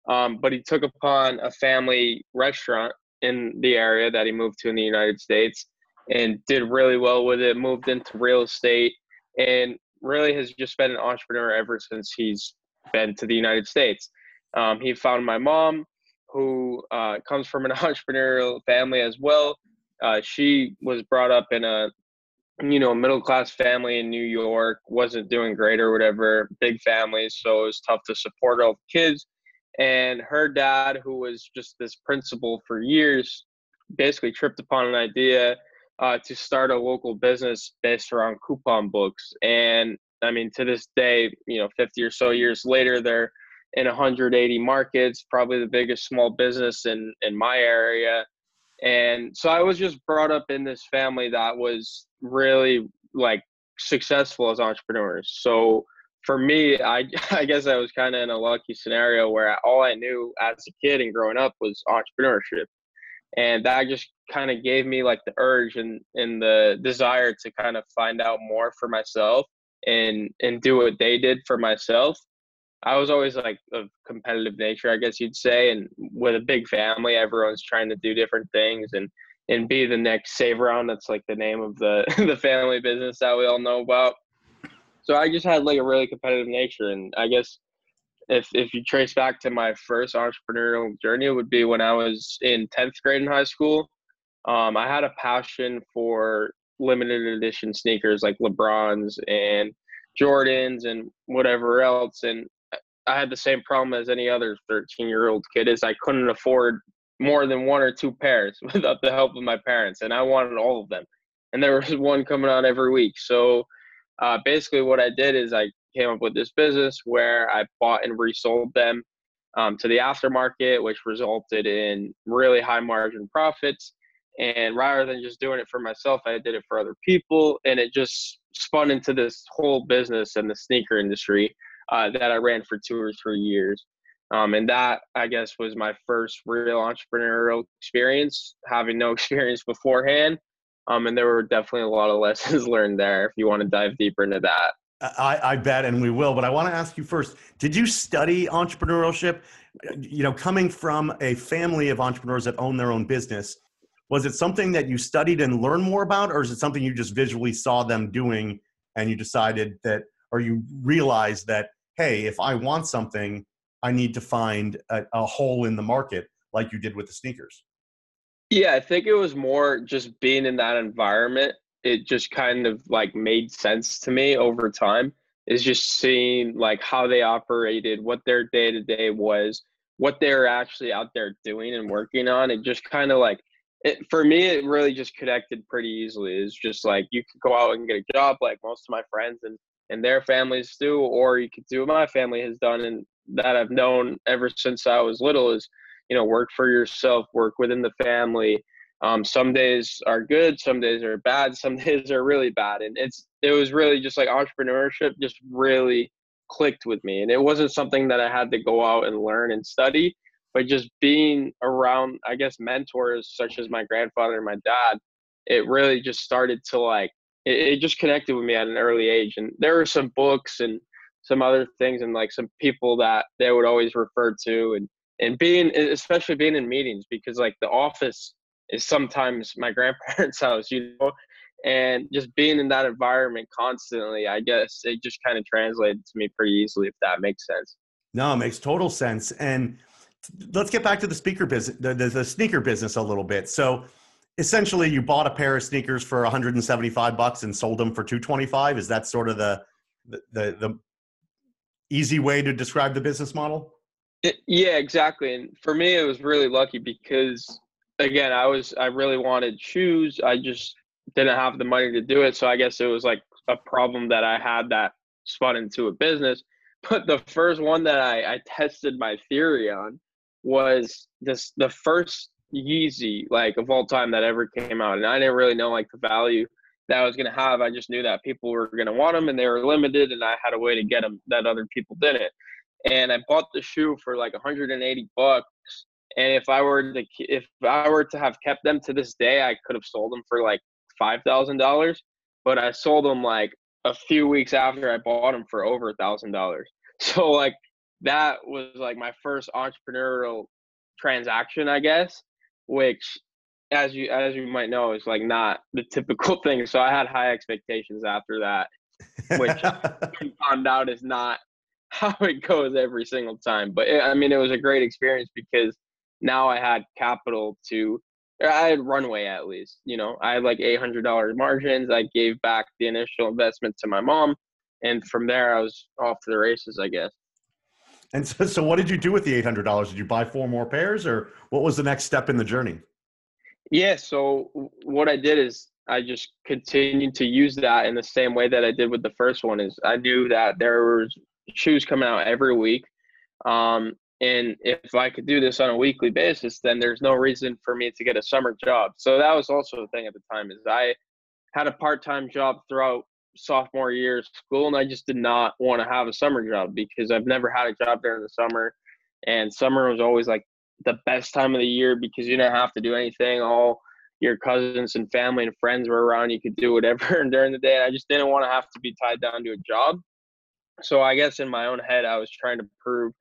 Um, 0.09 0.37
but 0.41 0.51
he 0.51 0.61
took 0.61 0.83
upon 0.83 1.39
a 1.39 1.51
family 1.51 2.25
restaurant 2.33 2.93
in 3.21 3.53
the 3.61 3.75
area 3.75 4.11
that 4.11 4.25
he 4.25 4.31
moved 4.31 4.59
to 4.59 4.69
in 4.69 4.75
the 4.75 4.81
United 4.81 5.19
States 5.19 5.67
and 6.11 6.39
did 6.47 6.63
really 6.63 6.97
well 6.97 7.25
with 7.25 7.39
it, 7.41 7.55
moved 7.55 7.87
into 7.87 8.17
real 8.17 8.41
estate, 8.41 8.93
and 9.37 9.75
really 10.01 10.35
has 10.35 10.51
just 10.53 10.77
been 10.77 10.91
an 10.91 10.97
entrepreneur 10.97 11.53
ever 11.53 11.79
since 11.79 12.13
he's 12.15 12.55
been 12.91 13.15
to 13.15 13.25
the 13.25 13.35
United 13.35 13.67
States. 13.67 14.09
Um, 14.55 14.79
he 14.81 14.93
found 14.93 15.25
my 15.25 15.37
mom 15.37 15.85
who 16.29 16.83
uh, 16.91 17.17
comes 17.27 17.47
from 17.47 17.65
an 17.65 17.71
entrepreneurial 17.75 18.59
family 18.65 19.01
as 19.01 19.17
well. 19.19 19.57
Uh, 20.01 20.19
she 20.21 20.75
was 20.81 21.01
brought 21.03 21.31
up 21.31 21.47
in 21.51 21.63
a 21.63 21.89
you 22.61 22.79
know 22.79 22.93
middle 22.93 23.21
class 23.21 23.51
family 23.51 23.99
in 23.99 24.09
New 24.09 24.23
York, 24.23 24.79
wasn't 24.87 25.29
doing 25.29 25.55
great 25.55 25.79
or 25.79 25.91
whatever, 25.91 26.49
big 26.59 26.79
families, 26.81 27.39
so 27.41 27.63
it 27.63 27.65
was 27.67 27.81
tough 27.81 28.01
to 28.07 28.15
support 28.15 28.61
all 28.61 28.73
the 28.73 28.99
kids. 28.99 29.25
And 29.79 30.21
her 30.21 30.47
dad, 30.47 30.99
who 31.03 31.17
was 31.19 31.49
just 31.55 31.75
this 31.79 31.95
principal 31.95 32.61
for 32.67 32.81
years, 32.81 33.45
basically 33.97 34.31
tripped 34.31 34.59
upon 34.59 34.87
an 34.87 34.95
idea 34.95 35.55
uh, 35.99 36.17
to 36.25 36.35
start 36.35 36.71
a 36.71 36.77
local 36.77 37.15
business 37.15 37.73
based 37.81 38.11
around 38.13 38.37
coupon 38.45 38.89
books. 38.89 39.33
And 39.41 39.97
I 40.21 40.31
mean, 40.31 40.51
to 40.55 40.65
this 40.65 40.87
day, 40.95 41.33
you 41.47 41.59
know, 41.59 41.69
50 41.77 42.01
or 42.03 42.11
so 42.11 42.31
years 42.31 42.63
later, 42.65 43.01
they're 43.01 43.31
in 43.73 43.87
180 43.87 44.59
markets, 44.59 45.25
probably 45.29 45.59
the 45.59 45.67
biggest 45.67 46.05
small 46.07 46.29
business 46.29 46.85
in 46.85 47.13
in 47.21 47.37
my 47.37 47.57
area. 47.57 48.25
And 48.83 49.35
so 49.35 49.49
I 49.49 49.61
was 49.61 49.77
just 49.77 50.03
brought 50.05 50.31
up 50.31 50.45
in 50.49 50.63
this 50.63 50.83
family 50.91 51.29
that 51.29 51.57
was 51.57 52.05
really 52.21 52.89
like 53.13 53.43
successful 53.79 54.49
as 54.51 54.59
entrepreneurs. 54.59 55.39
So 55.41 55.85
for 56.23 56.37
me, 56.37 56.79
I 56.79 57.05
I 57.31 57.45
guess 57.45 57.67
I 57.67 57.75
was 57.75 57.91
kind 57.91 58.15
of 58.15 58.21
in 58.21 58.29
a 58.29 58.37
lucky 58.37 58.73
scenario 58.73 59.29
where 59.29 59.57
all 59.65 59.83
I 59.83 59.95
knew 59.95 60.33
as 60.41 60.63
a 60.67 60.71
kid 60.85 61.01
and 61.01 61.13
growing 61.13 61.37
up 61.37 61.53
was 61.59 61.83
entrepreneurship. 61.87 62.65
And 63.35 63.65
that 63.65 63.87
just 63.87 64.09
kind 64.31 64.51
of 64.51 64.63
gave 64.63 64.85
me 64.85 65.01
like 65.01 65.19
the 65.25 65.33
urge 65.37 65.75
and, 65.75 65.99
and 66.13 66.39
the 66.39 66.77
desire 66.83 67.33
to 67.33 67.51
kind 67.53 67.77
of 67.77 67.83
find 67.95 68.21
out 68.21 68.37
more 68.47 68.73
for 68.79 68.87
myself 68.87 69.47
and 69.87 70.29
and 70.41 70.61
do 70.61 70.77
what 70.77 70.99
they 70.99 71.17
did 71.17 71.39
for 71.47 71.57
myself 71.57 72.17
I 72.85 72.97
was 72.97 73.09
always 73.09 73.35
like 73.35 73.59
of 73.71 73.87
competitive 74.05 74.57
nature, 74.57 74.89
I 74.89 74.97
guess 74.97 75.19
you'd 75.19 75.35
say. 75.35 75.71
And 75.71 75.87
with 75.97 76.35
a 76.35 76.39
big 76.39 76.67
family, 76.67 77.15
everyone's 77.15 77.63
trying 77.63 77.89
to 77.89 77.95
do 77.95 78.13
different 78.13 78.51
things 78.51 78.89
and 78.93 79.09
and 79.49 79.67
be 79.67 79.85
the 79.85 79.97
next 79.97 80.37
SaveAround. 80.37 80.87
That's 80.87 81.09
like 81.09 81.23
the 81.27 81.35
name 81.35 81.61
of 81.61 81.77
the 81.77 82.03
the 82.17 82.37
family 82.37 82.79
business 82.79 83.19
that 83.19 83.37
we 83.37 83.45
all 83.45 83.59
know 83.59 83.81
about. 83.81 84.15
So 85.03 85.15
I 85.15 85.29
just 85.29 85.45
had 85.45 85.63
like 85.63 85.77
a 85.77 85.83
really 85.83 86.07
competitive 86.07 86.47
nature, 86.47 86.89
and 86.89 87.13
I 87.17 87.27
guess 87.27 87.59
if 88.29 88.47
if 88.53 88.73
you 88.73 88.83
trace 88.83 89.13
back 89.13 89.39
to 89.41 89.49
my 89.49 89.73
first 89.73 90.15
entrepreneurial 90.15 90.99
journey, 91.01 91.25
it 91.25 91.31
would 91.31 91.49
be 91.49 91.65
when 91.65 91.81
I 91.81 91.93
was 91.93 92.37
in 92.41 92.67
tenth 92.71 92.93
grade 93.03 93.21
in 93.21 93.27
high 93.27 93.43
school. 93.43 93.89
Um, 94.45 94.75
I 94.77 94.87
had 94.87 95.03
a 95.03 95.13
passion 95.21 95.81
for 95.93 96.53
limited 96.79 97.21
edition 97.37 97.73
sneakers 97.73 98.23
like 98.23 98.37
LeBrons 98.41 99.17
and 99.27 99.71
Jordans 100.19 100.85
and 100.85 101.09
whatever 101.27 101.81
else, 101.81 102.23
and 102.23 102.47
I 103.05 103.19
had 103.19 103.29
the 103.29 103.37
same 103.37 103.61
problem 103.63 103.93
as 103.93 104.09
any 104.09 104.29
other 104.29 104.57
13 104.69 105.07
year 105.07 105.27
old 105.27 105.45
kid 105.53 105.67
is 105.67 105.83
I 105.83 105.95
couldn't 106.01 106.29
afford 106.29 106.79
more 107.19 107.45
than 107.45 107.65
one 107.65 107.81
or 107.81 107.91
two 107.91 108.11
pairs 108.11 108.57
without 108.73 109.01
the 109.01 109.11
help 109.11 109.35
of 109.35 109.43
my 109.43 109.57
parents, 109.65 110.01
and 110.01 110.13
I 110.13 110.21
wanted 110.21 110.57
all 110.57 110.81
of 110.81 110.89
them. 110.89 111.03
And 111.51 111.61
there 111.61 111.75
was 111.75 111.95
one 111.95 112.25
coming 112.25 112.49
out 112.49 112.65
every 112.65 112.91
week. 112.91 113.13
So 113.17 113.65
uh, 114.21 114.37
basically, 114.45 114.81
what 114.81 114.99
I 114.99 115.09
did 115.09 115.35
is 115.35 115.53
I 115.53 115.67
came 115.95 116.09
up 116.09 116.21
with 116.21 116.33
this 116.33 116.51
business 116.51 117.01
where 117.05 117.49
I 117.51 117.65
bought 117.79 118.05
and 118.05 118.17
resold 118.17 118.73
them 118.73 119.03
um, 119.57 119.77
to 119.77 119.87
the 119.87 119.97
aftermarket, 119.97 120.81
which 120.81 121.05
resulted 121.05 121.65
in 121.65 122.13
really 122.25 122.61
high 122.61 122.79
margin 122.79 123.27
profits. 123.31 123.93
And 124.39 124.75
rather 124.75 125.05
than 125.05 125.21
just 125.21 125.39
doing 125.39 125.59
it 125.59 125.67
for 125.69 125.79
myself, 125.79 126.21
I 126.25 126.39
did 126.39 126.55
it 126.55 126.63
for 126.67 126.79
other 126.79 126.95
people. 127.05 127.59
And 127.65 127.79
it 127.79 127.93
just 127.93 128.39
spun 128.53 128.89
into 128.89 129.13
this 129.13 129.43
whole 129.51 129.85
business 129.85 130.35
and 130.35 130.49
the 130.49 130.55
sneaker 130.55 130.97
industry 130.97 131.55
uh, 131.91 132.09
that 132.11 132.31
I 132.31 132.37
ran 132.37 132.63
for 132.63 132.79
two 132.83 132.99
or 132.99 133.11
three 133.21 133.39
years. 133.39 133.85
Um, 134.31 134.55
and 134.55 134.67
that, 134.69 135.01
I 135.13 135.27
guess, 135.27 135.53
was 135.59 135.75
my 135.75 135.93
first 136.07 136.39
real 136.47 136.79
entrepreneurial 136.79 137.65
experience, 137.79 138.55
having 138.67 138.97
no 138.97 139.11
experience 139.13 139.63
beforehand. 139.63 140.39
Um, 140.87 141.07
and 141.07 141.17
there 141.17 141.25
were 141.25 141.43
definitely 141.43 141.81
a 141.81 141.87
lot 141.87 142.09
of 142.09 142.19
lessons 142.19 142.67
learned 142.67 142.99
there 142.99 143.25
if 143.25 143.33
you 143.35 143.47
want 143.47 143.61
to 143.61 143.67
dive 143.67 143.97
deeper 143.97 144.23
into 144.23 144.39
that. 144.41 144.71
I, 145.17 145.39
I 145.43 145.55
bet, 145.57 145.83
and 145.83 146.01
we 146.01 146.09
will. 146.09 146.33
But 146.33 146.45
I 146.45 146.49
want 146.49 146.69
to 146.69 146.73
ask 146.73 146.97
you 146.97 147.03
first: 147.03 147.35
Did 147.59 147.75
you 147.75 147.85
study 147.85 148.47
entrepreneurship? 148.47 149.41
You 149.99 150.23
know, 150.23 150.31
coming 150.31 150.69
from 150.69 151.13
a 151.19 151.35
family 151.35 151.89
of 151.89 151.99
entrepreneurs 151.99 152.45
that 152.45 152.55
own 152.57 152.77
their 152.77 152.91
own 152.91 153.05
business, 153.05 153.57
was 154.09 154.25
it 154.25 154.33
something 154.33 154.71
that 154.73 154.87
you 154.87 154.97
studied 154.97 155.41
and 155.41 155.61
learned 155.61 155.83
more 155.83 156.03
about, 156.03 156.31
or 156.31 156.41
is 156.41 156.51
it 156.51 156.57
something 156.57 156.81
you 156.81 156.93
just 156.93 157.15
visually 157.15 157.51
saw 157.51 157.83
them 157.83 158.11
doing 158.11 158.59
and 158.95 159.09
you 159.09 159.15
decided 159.15 159.73
that, 159.83 160.03
or 160.31 160.39
you 160.39 160.63
realized 160.81 161.47
that, 161.47 161.69
hey, 161.97 162.25
if 162.25 162.39
I 162.39 162.55
want 162.55 162.87
something, 162.87 163.45
I 163.81 163.91
need 163.91 164.13
to 164.13 164.21
find 164.21 164.77
a, 164.89 165.03
a 165.13 165.25
hole 165.25 165.65
in 165.65 165.75
the 165.75 165.81
market, 165.81 166.27
like 166.53 166.71
you 166.71 166.79
did 166.79 166.95
with 166.95 167.07
the 167.07 167.13
sneakers? 167.13 167.63
Yeah, 168.53 168.73
I 168.75 168.79
think 168.79 169.07
it 169.07 169.13
was 169.13 169.35
more 169.35 169.79
just 169.79 170.19
being 170.19 170.45
in 170.45 170.57
that 170.57 170.77
environment 170.77 171.53
it 171.83 172.07
just 172.07 172.31
kind 172.31 172.65
of 172.65 172.81
like 172.89 173.13
made 173.13 173.51
sense 173.51 173.99
to 173.99 174.11
me 174.11 174.37
over 174.37 174.71
time 174.71 175.11
is 175.47 175.63
just 175.63 175.97
seeing 175.97 176.57
like 176.57 176.81
how 176.81 177.07
they 177.07 177.21
operated, 177.21 178.01
what 178.01 178.21
their 178.25 178.45
day 178.45 178.71
to 178.71 178.81
day 178.81 179.09
was, 179.09 179.63
what 179.97 180.19
they're 180.19 180.47
actually 180.47 180.93
out 180.93 181.09
there 181.13 181.35
doing 181.43 181.75
and 181.75 181.89
working 181.89 182.27
on. 182.29 182.49
It 182.49 182.63
just 182.63 182.83
kind 182.85 183.11
of 183.11 183.17
like 183.19 183.41
it 183.83 183.97
for 184.09 184.23
me 184.23 184.45
it 184.45 184.63
really 184.63 184.93
just 184.93 185.15
connected 185.17 185.67
pretty 185.67 185.89
easily. 185.89 186.37
It's 186.37 186.55
just 186.55 186.85
like 186.85 187.05
you 187.11 187.23
could 187.29 187.41
go 187.41 187.57
out 187.57 187.75
and 187.75 187.87
get 187.87 187.97
a 187.97 188.13
job 188.13 188.37
like 188.39 188.59
most 188.63 188.85
of 188.87 188.91
my 188.91 189.01
friends 189.11 189.39
and 189.43 189.57
and 189.89 190.03
their 190.03 190.21
families 190.21 190.75
do, 190.79 191.01
or 191.01 191.39
you 191.39 191.49
could 191.49 191.65
do 191.69 191.81
what 191.81 191.89
my 191.89 192.07
family 192.07 192.41
has 192.41 192.57
done 192.59 192.81
and 192.81 193.05
that 193.33 193.57
I've 193.57 193.69
known 193.71 194.17
ever 194.25 194.49
since 194.55 194.87
I 194.87 195.01
was 195.01 195.19
little 195.19 195.51
is, 195.51 195.67
you 196.13 196.19
know, 196.19 196.25
work 196.25 196.49
for 196.55 196.69
yourself, 196.69 197.25
work 197.33 197.55
within 197.57 197.81
the 197.81 197.89
family, 198.03 198.63
um, 199.01 199.25
some 199.25 199.51
days 199.51 199.99
are 200.05 200.21
good, 200.23 200.59
some 200.59 200.79
days 200.79 201.01
are 201.01 201.17
bad, 201.17 201.57
some 201.63 201.75
days 201.75 202.11
are 202.11 202.23
really 202.23 202.51
bad, 202.51 202.83
and 202.83 202.95
it's 202.99 203.25
it 203.41 203.51
was 203.51 203.73
really 203.73 203.99
just 203.99 204.15
like 204.15 204.29
entrepreneurship 204.29 205.13
just 205.19 205.37
really 205.51 206.11
clicked 206.49 206.85
with 206.85 207.03
me, 207.03 207.23
and 207.23 207.31
it 207.31 207.41
wasn't 207.41 207.73
something 207.73 208.07
that 208.09 208.19
I 208.19 208.29
had 208.29 208.51
to 208.51 208.61
go 208.61 208.85
out 208.85 209.05
and 209.05 209.23
learn 209.23 209.51
and 209.51 209.65
study, 209.65 210.15
but 210.53 210.67
just 210.67 210.87
being 211.01 211.51
around, 211.63 212.19
I 212.27 212.35
guess, 212.35 212.57
mentors 212.59 213.33
such 213.35 213.57
as 213.57 213.71
my 213.71 213.83
grandfather 213.85 214.35
and 214.35 214.45
my 214.45 214.57
dad, 214.63 214.99
it 215.47 215.67
really 215.67 215.99
just 215.99 216.19
started 216.19 216.59
to 216.65 216.79
like 216.79 217.09
it, 217.45 217.55
it 217.55 217.79
just 217.79 217.97
connected 217.97 218.35
with 218.35 218.45
me 218.45 218.53
at 218.53 218.67
an 218.67 218.77
early 218.77 219.09
age, 219.09 219.33
and 219.37 219.51
there 219.57 219.77
were 219.77 219.87
some 219.87 220.11
books 220.15 220.59
and 220.59 220.79
some 221.23 221.41
other 221.41 221.65
things 221.79 222.03
and 222.03 222.13
like 222.13 222.31
some 222.31 222.49
people 222.61 222.97
that 222.97 223.25
they 223.39 223.49
would 223.49 223.65
always 223.65 223.95
refer 223.95 224.35
to 224.45 224.75
and 224.75 224.87
and 225.23 225.37
being 225.37 225.75
especially 225.75 226.35
being 226.35 226.55
in 226.55 226.67
meetings 226.67 227.05
because 227.09 227.37
like 227.37 227.55
the 227.61 227.69
office 227.69 228.33
is 228.69 228.85
sometimes 228.85 229.53
my 229.57 229.71
grandparents' 229.71 230.39
house, 230.41 230.71
you 230.71 230.95
know, 230.99 231.11
and 231.65 232.07
just 232.11 232.33
being 232.35 232.59
in 232.59 232.67
that 232.69 232.85
environment 232.85 233.47
constantly, 233.57 234.27
I 234.27 234.41
guess 234.41 234.81
it 234.83 235.01
just 235.01 235.19
kind 235.25 235.37
of 235.37 235.45
translated 235.45 236.05
to 236.05 236.11
me 236.15 236.29
pretty 236.37 236.53
easily, 236.53 236.87
if 236.87 236.95
that 237.01 237.21
makes 237.21 237.45
sense. 237.45 237.77
No, 238.13 238.33
it 238.33 238.37
makes 238.37 238.59
total 238.59 238.89
sense. 238.89 239.31
And 239.33 239.77
let's 240.53 240.69
get 240.69 240.83
back 240.83 240.99
to 240.99 241.07
the 241.07 241.15
speaker 241.15 241.45
business, 241.45 241.77
the, 241.79 241.93
the, 241.93 242.09
the 242.09 242.25
sneaker 242.25 242.59
business 242.59 242.95
a 242.95 243.01
little 243.01 243.23
bit. 243.23 243.49
So 243.49 243.85
essentially 244.37 244.89
you 244.89 245.01
bought 245.01 245.25
a 245.25 245.31
pair 245.31 245.55
of 245.55 245.63
sneakers 245.63 246.03
for 246.03 246.21
175 246.23 247.17
bucks 247.17 247.43
and 247.43 247.55
sold 247.55 247.77
them 247.77 247.93
for 247.93 248.03
225. 248.03 248.77
Is 248.77 248.87
that 248.89 249.07
sort 249.07 249.29
of 249.29 249.37
the, 249.37 249.63
the, 250.07 250.21
the, 250.31 250.41
the 250.59 250.79
easy 251.89 252.19
way 252.19 252.41
to 252.41 252.51
describe 252.51 252.93
the 252.93 253.01
business 253.01 253.33
model? 253.33 253.73
It, 254.23 254.37
yeah, 254.47 254.77
exactly. 254.77 255.35
And 255.35 255.49
for 255.61 255.75
me, 255.75 255.95
it 255.95 256.03
was 256.03 256.21
really 256.21 256.47
lucky 256.47 256.79
because 256.79 257.59
again, 257.99 258.31
I 258.31 258.45
was 258.45 258.73
I 258.79 258.85
really 258.85 259.17
wanted 259.17 259.59
shoes. 259.59 260.19
I 260.23 260.37
just 260.37 260.75
didn't 261.15 261.37
have 261.37 261.57
the 261.57 261.65
money 261.65 261.91
to 261.91 262.01
do 262.01 262.23
it. 262.23 262.35
So 262.35 262.47
I 262.47 262.55
guess 262.55 262.79
it 262.79 262.85
was 262.85 263.03
like 263.03 263.21
a 263.47 263.57
problem 263.57 264.07
that 264.09 264.23
I 264.23 264.39
had 264.39 264.69
that 264.69 264.93
spun 265.25 265.55
into 265.55 265.87
a 265.87 265.91
business. 265.91 266.43
But 266.89 267.07
the 267.07 267.19
first 267.27 267.61
one 267.61 267.85
that 267.85 268.01
I, 268.01 268.33
I 268.33 268.39
tested 268.45 268.99
my 268.99 269.15
theory 269.29 269.71
on 269.71 270.01
was 270.43 271.07
this 271.21 271.53
the 271.55 271.69
first 271.69 272.29
Yeezy 272.53 273.25
like 273.29 273.55
of 273.55 273.69
all 273.69 273.85
time 273.85 274.11
that 274.11 274.23
ever 274.23 274.47
came 274.47 274.81
out, 274.81 274.97
and 274.97 275.05
I 275.05 275.17
didn't 275.17 275.35
really 275.35 275.55
know 275.55 275.69
like 275.69 275.87
the 275.93 275.97
value 275.97 276.45
that 276.89 276.97
I 276.97 277.05
was 277.05 277.15
gonna 277.15 277.33
have. 277.33 277.61
I 277.61 277.69
just 277.69 277.89
knew 277.89 278.03
that 278.03 278.21
people 278.23 278.51
were 278.51 278.67
gonna 278.67 278.91
want 278.91 279.15
them 279.15 279.29
and 279.29 279.39
they 279.39 279.47
were 279.47 279.65
limited, 279.65 280.11
and 280.11 280.21
I 280.25 280.35
had 280.43 280.53
a 280.53 280.59
way 280.59 280.75
to 280.75 280.83
get 280.83 281.03
them 281.03 281.21
that 281.27 281.45
other 281.45 281.65
people 281.67 281.95
didn't. 282.01 282.33
And 282.89 283.11
I 283.11 283.19
bought 283.27 283.45
the 283.53 283.61
shoe 283.61 283.97
for 284.03 284.17
like 284.17 284.33
180 284.33 285.09
bucks, 285.15 285.47
and 286.17 286.33
if 286.33 286.49
I 286.49 286.61
were 286.61 286.93
to 286.93 287.03
if 287.19 287.45
I 287.63 287.89
were 287.89 288.03
to 288.03 288.19
have 288.19 288.37
kept 288.43 288.63
them 288.63 288.79
to 288.81 288.93
this 288.93 289.15
day, 289.15 289.41
I 289.41 289.55
could 289.65 289.75
have 289.75 289.85
sold 289.85 290.11
them 290.11 290.21
for 290.27 290.43
like 290.43 290.59
five 290.99 291.21
thousand 291.25 291.57
dollars. 291.57 292.01
But 292.45 292.57
I 292.57 292.71
sold 292.71 293.05
them 293.05 293.23
like 293.23 293.53
a 293.85 293.93
few 293.93 294.27
weeks 294.27 294.53
after 294.53 294.91
I 294.91 294.97
bought 294.97 295.31
them 295.31 295.45
for 295.49 295.65
over 295.65 295.89
a 295.89 295.95
thousand 295.95 296.31
dollars. 296.31 296.69
So 296.99 297.31
like 297.31 297.55
that 298.01 298.37
was 298.45 298.69
like 298.75 298.97
my 298.97 299.11
first 299.23 299.49
entrepreneurial 299.55 300.45
transaction, 300.99 301.67
I 301.67 301.79
guess, 301.79 302.21
which 302.67 303.17
as 303.71 303.93
you 303.93 304.09
as 304.09 304.35
you 304.35 304.45
might 304.47 304.69
know 304.69 304.93
is 304.93 305.07
like 305.07 305.23
not 305.23 305.61
the 305.73 305.83
typical 305.91 306.39
thing. 306.43 306.65
So 306.65 306.79
I 306.79 306.91
had 306.91 307.07
high 307.07 307.33
expectations 307.33 308.03
after 308.05 308.39
that, 308.39 308.67
which 309.37 309.59
found 310.49 310.67
out 310.67 310.87
is 310.87 311.01
not 311.01 311.39
how 311.93 312.15
it 312.21 312.41
goes 312.41 312.75
every 312.75 313.05
single 313.05 313.37
time. 313.37 313.71
But 313.71 313.87
it, 313.87 314.01
I 314.01 314.15
mean, 314.15 314.31
it 314.31 314.37
was 314.37 314.51
a 314.51 314.57
great 314.57 314.81
experience 314.81 315.29
because 315.35 315.77
now 316.21 316.49
I 316.49 316.59
had 316.59 316.83
capital 316.97 317.57
to 317.69 318.01
I 318.41 318.67
had 318.67 318.79
runway 318.79 319.25
at 319.25 319.47
least. 319.47 319.77
You 319.85 319.97
know, 319.97 320.17
I 320.21 320.33
had 320.33 320.43
like 320.43 320.59
eight 320.59 320.79
hundred 320.79 321.03
dollars 321.03 321.35
margins. 321.37 321.91
I 321.91 322.03
gave 322.13 322.41
back 322.41 322.65
the 322.79 322.87
initial 322.87 323.27
investment 323.27 323.75
to 323.77 323.87
my 323.87 324.01
mom, 324.01 324.35
and 324.81 325.05
from 325.07 325.27
there 325.27 325.55
I 325.55 325.61
was 325.61 325.87
off 325.99 326.17
to 326.25 326.31
the 326.31 326.37
races, 326.37 326.79
I 326.81 326.87
guess. 326.87 327.11
And 328.13 328.27
so, 328.27 328.45
so 328.45 328.63
what 328.63 328.77
did 328.77 328.89
you 328.89 328.97
do 328.97 329.11
with 329.11 329.23
the 329.23 329.33
eight 329.35 329.45
hundred 329.45 329.63
dollars? 329.63 329.89
Did 329.89 329.99
you 329.99 330.05
buy 330.05 330.25
four 330.25 330.47
more 330.47 330.65
pairs, 330.65 331.05
or 331.05 331.29
what 331.51 331.61
was 331.61 331.77
the 331.77 331.83
next 331.83 332.05
step 332.05 332.27
in 332.27 332.37
the 332.37 332.43
journey? 332.43 332.79
Yeah, 333.69 333.97
so 333.97 334.49
what 334.83 335.07
I 335.07 335.15
did 335.15 335.37
is 335.37 335.69
I 335.87 336.01
just 336.01 336.33
continued 336.45 337.13
to 337.15 337.25
use 337.25 337.55
that 337.57 337.85
in 337.85 337.93
the 337.93 338.03
same 338.03 338.33
way 338.33 338.49
that 338.49 338.65
I 338.65 338.71
did 338.71 338.89
with 338.89 339.03
the 339.03 339.13
first 339.15 339.43
one. 339.43 339.59
Is 339.59 339.77
I 339.85 339.97
knew 339.97 340.27
that 340.29 340.57
there 340.57 340.97
was 340.97 341.15
shoes 341.53 341.85
coming 341.85 342.07
out 342.07 342.27
every 342.27 342.55
week, 342.55 342.85
um, 343.45 343.93
and 344.23 344.55
if 344.61 344.95
I 344.95 345.09
could 345.09 345.25
do 345.25 345.41
this 345.41 345.59
on 345.59 345.69
a 345.69 345.75
weekly 345.75 346.09
basis, 346.09 346.59
then 346.61 346.79
there's 346.79 347.01
no 347.01 347.11
reason 347.11 347.57
for 347.63 347.75
me 347.75 347.91
to 347.91 348.03
get 348.05 348.15
a 348.15 348.23
summer 348.23 348.55
job. 348.63 348.93
So 348.95 349.17
that 349.17 349.35
was 349.35 349.49
also 349.49 349.81
a 349.81 349.87
thing 349.89 350.07
at 350.07 350.13
the 350.13 350.21
time 350.31 350.49
is 350.49 350.59
I 350.65 350.95
had 351.53 351.67
a 351.67 351.73
part-time 351.73 352.29
job 352.29 352.61
throughout 352.69 353.03
sophomore 353.35 353.91
year 353.91 354.19
of 354.19 354.25
school 354.25 354.67
and 354.67 354.77
I 354.77 354.85
just 354.85 355.05
did 355.07 355.17
not 355.17 355.55
want 355.59 355.81
to 355.81 355.89
have 355.89 356.07
a 356.07 356.13
summer 356.13 356.47
job 356.47 356.73
because 356.73 357.11
I've 357.11 357.25
never 357.25 357.49
had 357.49 357.67
a 357.67 357.83
job 357.83 358.01
during 358.01 358.21
the 358.21 358.29
summer. 358.29 358.73
And 359.27 359.53
summer 359.53 359.89
was 359.89 359.99
always 359.99 360.27
like 360.27 360.45
the 360.85 360.99
best 361.05 361.33
time 361.33 361.53
of 361.53 361.59
the 361.59 361.67
year 361.67 361.97
because 361.97 362.25
you 362.25 362.37
didn't 362.37 362.55
have 362.55 362.73
to 362.73 362.81
do 362.81 362.95
anything. 362.95 363.41
All 363.41 363.81
your 364.21 364.37
cousins 364.37 364.95
and 364.95 365.11
family 365.11 365.43
and 365.43 365.57
friends 365.59 365.89
were 365.89 366.05
around. 366.05 366.29
You 366.29 366.39
could 366.39 366.55
do 366.55 366.71
whatever 366.71 367.21
and 367.21 367.31
during 367.33 367.51
the 367.51 367.57
day. 367.57 367.83
I 367.83 367.91
just 367.91 368.07
didn't 368.07 368.29
want 368.29 368.45
to 368.45 368.49
have 368.49 368.69
to 368.69 368.79
be 368.79 368.95
tied 369.03 369.19
down 369.19 369.43
to 369.43 369.51
a 369.51 369.57
job 369.57 369.99
so 370.81 371.01
I 371.01 371.15
guess 371.15 371.39
in 371.39 371.49
my 371.49 371.67
own 371.67 371.79
head 371.79 372.05
I 372.05 372.17
was 372.17 372.29
trying 372.31 372.57
to 372.59 372.67
prove 372.79 373.13